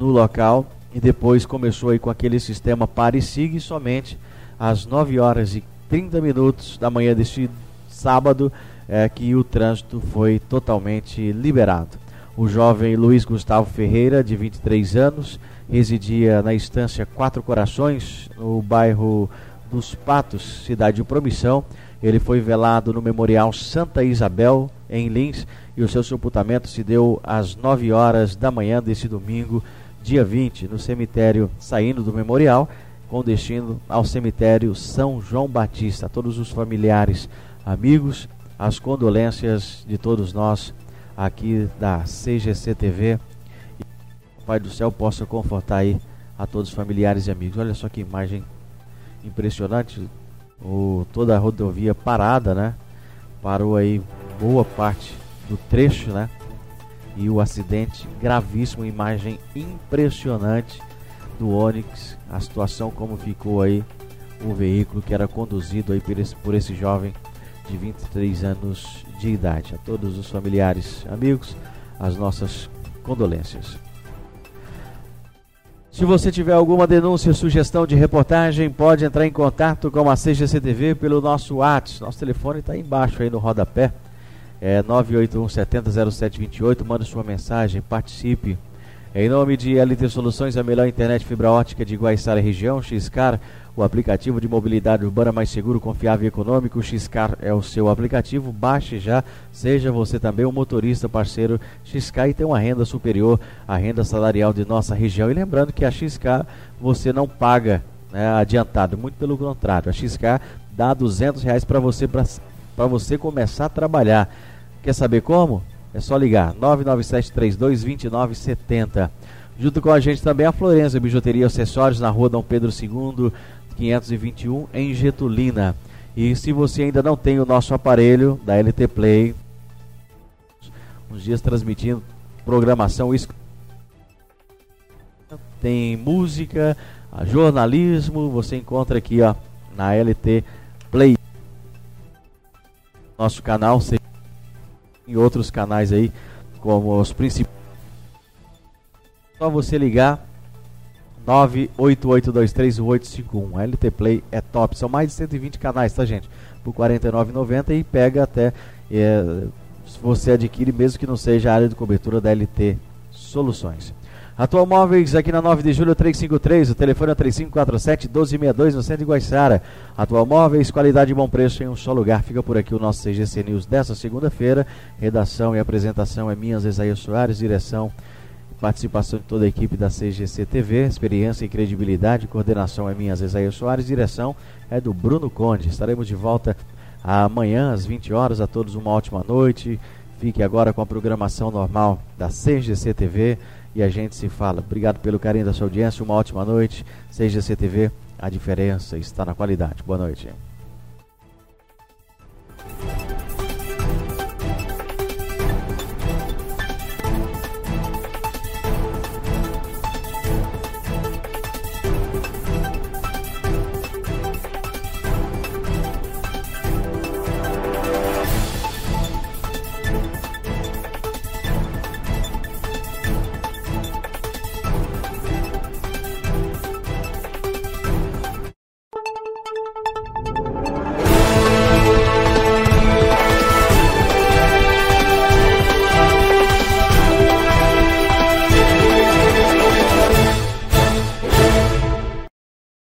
no 0.00 0.06
local 0.06 0.64
e 0.94 0.98
depois 0.98 1.44
começou 1.44 1.90
aí 1.90 1.98
com 1.98 2.08
aquele 2.08 2.40
sistema 2.40 2.88
pare 2.88 3.18
e 3.18 3.60
somente 3.60 4.18
às 4.58 4.86
9 4.86 5.20
horas 5.20 5.54
e 5.54 5.62
30 5.90 6.18
minutos 6.22 6.78
da 6.78 6.88
manhã 6.88 7.14
deste 7.14 7.50
sábado 7.86 8.50
é 8.88 9.06
que 9.10 9.34
o 9.34 9.44
trânsito 9.44 10.00
foi 10.00 10.38
totalmente 10.38 11.32
liberado. 11.32 11.98
O 12.34 12.48
jovem 12.48 12.96
Luiz 12.96 13.26
Gustavo 13.26 13.70
Ferreira, 13.70 14.24
de 14.24 14.34
23 14.36 14.96
anos, 14.96 15.38
residia 15.70 16.42
na 16.42 16.54
estância 16.54 17.06
Quatro 17.06 17.42
Corações, 17.42 18.30
no 18.36 18.62
bairro 18.62 19.28
dos 19.70 19.94
Patos, 19.94 20.64
cidade 20.64 20.96
de 20.96 21.04
Promissão. 21.04 21.64
Ele 22.02 22.18
foi 22.18 22.40
velado 22.40 22.92
no 22.92 23.02
Memorial 23.02 23.52
Santa 23.52 24.04
Isabel, 24.04 24.70
em 24.88 25.08
Lins, 25.08 25.46
e 25.76 25.82
o 25.82 25.88
seu 25.88 26.02
sepultamento 26.02 26.68
se 26.68 26.84
deu 26.84 27.20
às 27.22 27.56
9 27.56 27.92
horas 27.92 28.36
da 28.36 28.50
manhã 28.50 28.82
desse 28.82 29.08
domingo, 29.08 29.62
dia 30.02 30.24
20, 30.24 30.68
no 30.68 30.78
cemitério 30.78 31.50
saindo 31.58 32.02
do 32.02 32.12
memorial, 32.12 32.68
com 33.08 33.22
destino 33.22 33.80
ao 33.88 34.04
cemitério 34.04 34.74
São 34.74 35.20
João 35.20 35.48
Batista. 35.48 36.06
A 36.06 36.08
todos 36.08 36.38
os 36.38 36.50
familiares, 36.50 37.28
amigos, 37.64 38.28
as 38.58 38.78
condolências 38.78 39.84
de 39.86 39.98
todos 39.98 40.32
nós 40.32 40.72
aqui 41.16 41.68
da 41.80 42.04
CGC 42.04 42.74
TV. 42.74 43.18
Pai 44.46 44.60
do 44.60 44.70
Céu 44.70 44.92
possa 44.92 45.26
confortar 45.26 45.78
aí 45.78 46.00
a 46.38 46.46
todos 46.46 46.68
os 46.68 46.74
familiares 46.74 47.26
e 47.26 47.30
amigos. 47.32 47.58
Olha 47.58 47.74
só 47.74 47.88
que 47.88 48.00
imagem 48.00 48.44
impressionante. 49.24 50.08
O, 50.62 51.04
toda 51.12 51.34
a 51.34 51.38
rodovia 51.38 51.94
parada, 51.94 52.54
né? 52.54 52.74
Parou 53.42 53.76
aí 53.76 54.00
boa 54.40 54.64
parte 54.64 55.14
do 55.48 55.56
trecho, 55.68 56.10
né? 56.10 56.30
E 57.16 57.28
o 57.28 57.40
acidente 57.40 58.08
gravíssimo, 58.20 58.84
imagem 58.84 59.38
impressionante 59.54 60.80
do 61.38 61.50
Onix, 61.50 62.16
a 62.30 62.38
situação 62.40 62.90
como 62.90 63.16
ficou 63.16 63.62
aí 63.62 63.84
o 64.44 64.54
veículo 64.54 65.02
que 65.02 65.12
era 65.12 65.26
conduzido 65.26 65.92
aí 65.92 66.00
por 66.00 66.18
esse, 66.18 66.36
por 66.36 66.54
esse 66.54 66.74
jovem 66.74 67.12
de 67.68 67.76
23 67.76 68.44
anos 68.44 69.04
de 69.18 69.30
idade. 69.30 69.74
A 69.74 69.78
todos 69.78 70.16
os 70.16 70.30
familiares, 70.30 71.04
amigos, 71.10 71.56
as 71.98 72.16
nossas 72.16 72.70
condolências. 73.02 73.85
Se 75.96 76.04
você 76.04 76.30
tiver 76.30 76.52
alguma 76.52 76.86
denúncia, 76.86 77.32
sugestão 77.32 77.86
de 77.86 77.94
reportagem, 77.94 78.68
pode 78.68 79.02
entrar 79.02 79.26
em 79.26 79.32
contato 79.32 79.90
com 79.90 80.10
a 80.10 80.14
CGCTV 80.14 80.94
pelo 80.94 81.22
nosso 81.22 81.56
WhatsApp. 81.56 82.02
Nosso 82.02 82.18
telefone 82.18 82.58
está 82.58 82.76
embaixo 82.76 83.22
aí 83.22 83.30
no 83.30 83.38
rodapé. 83.38 83.90
É 84.60 84.82
981 84.82 85.48
70 85.48 85.90
0728. 86.10 86.84
Mande 86.84 87.06
sua 87.06 87.24
mensagem, 87.24 87.80
participe. 87.80 88.58
Em 89.18 89.30
nome 89.30 89.56
de 89.56 89.78
LT 89.78 90.10
Soluções, 90.10 90.58
a 90.58 90.62
melhor 90.62 90.86
internet 90.86 91.24
fibra 91.24 91.50
ótica 91.50 91.86
de 91.86 91.96
Guaiçara 91.96 92.38
região, 92.38 92.82
Xcar 92.82 93.40
o 93.74 93.82
aplicativo 93.82 94.38
de 94.42 94.46
mobilidade 94.46 95.06
urbana 95.06 95.32
mais 95.32 95.48
seguro, 95.48 95.80
confiável 95.80 96.26
e 96.26 96.28
econômico. 96.28 96.82
Xcar 96.82 97.34
é 97.40 97.50
o 97.50 97.62
seu 97.62 97.88
aplicativo. 97.88 98.52
Baixe 98.52 98.98
já, 98.98 99.24
seja 99.50 99.90
você 99.90 100.20
também 100.20 100.44
um 100.44 100.52
motorista 100.52 101.08
parceiro 101.08 101.58
Xcar 101.82 102.28
e 102.28 102.34
tenha 102.34 102.46
uma 102.46 102.58
renda 102.58 102.84
superior 102.84 103.40
à 103.66 103.78
renda 103.78 104.04
salarial 104.04 104.52
de 104.52 104.66
nossa 104.66 104.94
região. 104.94 105.30
E 105.30 105.34
lembrando 105.34 105.72
que 105.72 105.86
a 105.86 105.90
Xcar 105.90 106.46
você 106.78 107.10
não 107.10 107.26
paga 107.26 107.82
né, 108.12 108.28
adiantado, 108.34 108.98
muito 108.98 109.14
pelo 109.14 109.38
contrário. 109.38 109.88
A 109.88 109.94
Xcar 109.94 110.42
dá 110.72 110.92
200 110.92 111.42
reais 111.42 111.64
para 111.64 111.80
você, 111.80 112.06
para 112.06 112.86
você 112.86 113.16
começar 113.16 113.64
a 113.64 113.70
trabalhar. 113.70 114.28
Quer 114.82 114.92
saber 114.92 115.22
como? 115.22 115.62
É 115.96 116.00
só 116.00 116.14
ligar 116.14 116.52
997 116.52 117.32
32 117.32 117.82
2970. 117.82 119.10
Junto 119.58 119.80
com 119.80 119.90
a 119.90 119.98
gente 119.98 120.20
também 120.20 120.44
a 120.44 120.52
Florença 120.52 121.00
Bijuteria 121.00 121.40
e 121.40 121.44
Acessórios 121.46 121.98
na 121.98 122.10
rua 122.10 122.28
Dom 122.28 122.42
Pedro 122.42 122.68
II, 122.68 123.32
521 123.78 124.66
em 124.74 124.92
Getulina. 124.92 125.74
E 126.14 126.36
se 126.36 126.52
você 126.52 126.82
ainda 126.82 127.02
não 127.02 127.16
tem 127.16 127.40
o 127.40 127.46
nosso 127.46 127.72
aparelho 127.72 128.38
da 128.44 128.60
LT 128.60 128.88
Play, 128.88 129.34
uns 131.10 131.22
dias 131.22 131.40
transmitindo 131.40 132.02
programação 132.44 133.10
tem 135.62 135.96
música, 135.96 136.76
jornalismo, 137.24 138.28
você 138.28 138.56
encontra 138.56 138.98
aqui 138.98 139.22
ó, 139.22 139.34
na 139.74 139.94
LT 139.94 140.44
Play. 140.90 141.16
Nosso 143.18 143.42
canal 143.42 143.80
e 145.06 145.16
outros 145.16 145.50
canais 145.50 145.92
aí, 145.92 146.12
como 146.60 147.00
os 147.00 147.12
principais. 147.12 147.56
Só 149.38 149.50
você 149.50 149.76
ligar 149.76 150.26
988231851. 151.26 153.68
LT 153.68 153.90
Play 153.90 154.24
é 154.30 154.40
top. 154.40 154.78
São 154.78 154.88
mais 154.88 155.08
de 155.08 155.14
120 155.14 155.58
canais, 155.58 155.92
tá, 155.92 156.04
gente? 156.04 156.30
Por 156.64 156.74
R$ 156.74 156.98
49,90 156.98 157.78
e 157.78 157.84
pega 157.84 158.22
até. 158.22 158.52
É, 158.90 159.44
se 159.86 159.98
você 160.00 160.32
adquire, 160.32 160.72
mesmo 160.72 160.98
que 160.98 161.06
não 161.06 161.16
seja 161.16 161.50
a 161.50 161.54
área 161.54 161.68
de 161.68 161.74
cobertura 161.74 162.20
da 162.20 162.32
LT 162.32 162.78
Soluções. 163.10 163.94
Atual 164.38 164.66
Móveis 164.66 165.14
aqui 165.14 165.32
na 165.32 165.40
9 165.40 165.62
de 165.62 165.72
julho 165.72 165.94
353, 165.94 166.70
o 166.70 166.74
telefone 166.74 167.12
é 167.12 167.14
3547 167.14 168.06
1262 168.06 168.74
no 168.74 168.82
centro 168.82 169.04
de 169.04 169.10
Guaiçara. 169.10 169.62
Atual 169.96 170.26
Móveis, 170.26 170.70
qualidade 170.70 171.10
e 171.10 171.14
bom 171.14 171.26
preço 171.26 171.62
em 171.62 171.68
um 171.68 171.74
só 171.74 171.92
lugar. 171.92 172.22
Fica 172.22 172.42
por 172.42 172.58
aqui 172.58 172.74
o 172.74 172.78
nosso 172.78 173.02
CGC 173.02 173.42
News 173.44 173.64
dessa 173.64 173.94
segunda-feira. 173.94 174.66
Redação 175.00 175.56
e 175.56 175.58
apresentação 175.58 176.30
é 176.30 176.36
minha, 176.36 176.58
Isaías 176.58 176.98
Soares, 176.98 177.38
direção 177.38 177.90
Participação 178.60 179.18
de 179.18 179.26
toda 179.26 179.44
a 179.44 179.48
equipe 179.48 179.76
da 179.76 179.88
CGC 179.88 180.46
TV, 180.46 180.86
experiência 180.86 181.44
e 181.44 181.48
credibilidade, 181.48 182.26
coordenação 182.26 182.88
é 182.88 182.94
minha, 182.94 183.14
Zezaia 183.14 183.50
Soares, 183.50 183.86
direção 183.86 184.34
é 184.70 184.80
do 184.80 184.94
Bruno 184.94 185.28
Conde. 185.28 185.68
Estaremos 185.68 186.06
de 186.06 186.14
volta 186.14 186.56
amanhã 187.04 187.72
às 187.72 187.84
20 187.84 188.14
horas. 188.14 188.40
A 188.40 188.46
todos 188.46 188.74
uma 188.74 188.90
ótima 188.90 189.22
noite. 189.26 189.78
Fique 190.18 190.42
agora 190.42 190.72
com 190.72 190.80
a 190.80 190.86
programação 190.86 191.50
normal 191.50 192.00
da 192.16 192.28
CGC 192.28 192.94
TV 192.94 193.38
e 193.76 193.82
a 193.82 193.90
gente 193.90 194.16
se 194.16 194.30
fala. 194.30 194.60
Obrigado 194.60 194.98
pelo 195.00 195.18
carinho 195.18 195.44
da 195.44 195.52
sua 195.52 195.66
audiência, 195.66 196.02
uma 196.02 196.14
ótima 196.14 196.46
noite. 196.46 196.82
Seja 197.10 197.42
CTV, 197.42 197.90
a 198.18 198.30
diferença 198.30 198.96
está 198.96 199.22
na 199.22 199.34
qualidade. 199.34 199.82
Boa 199.82 199.98
noite. 199.98 200.30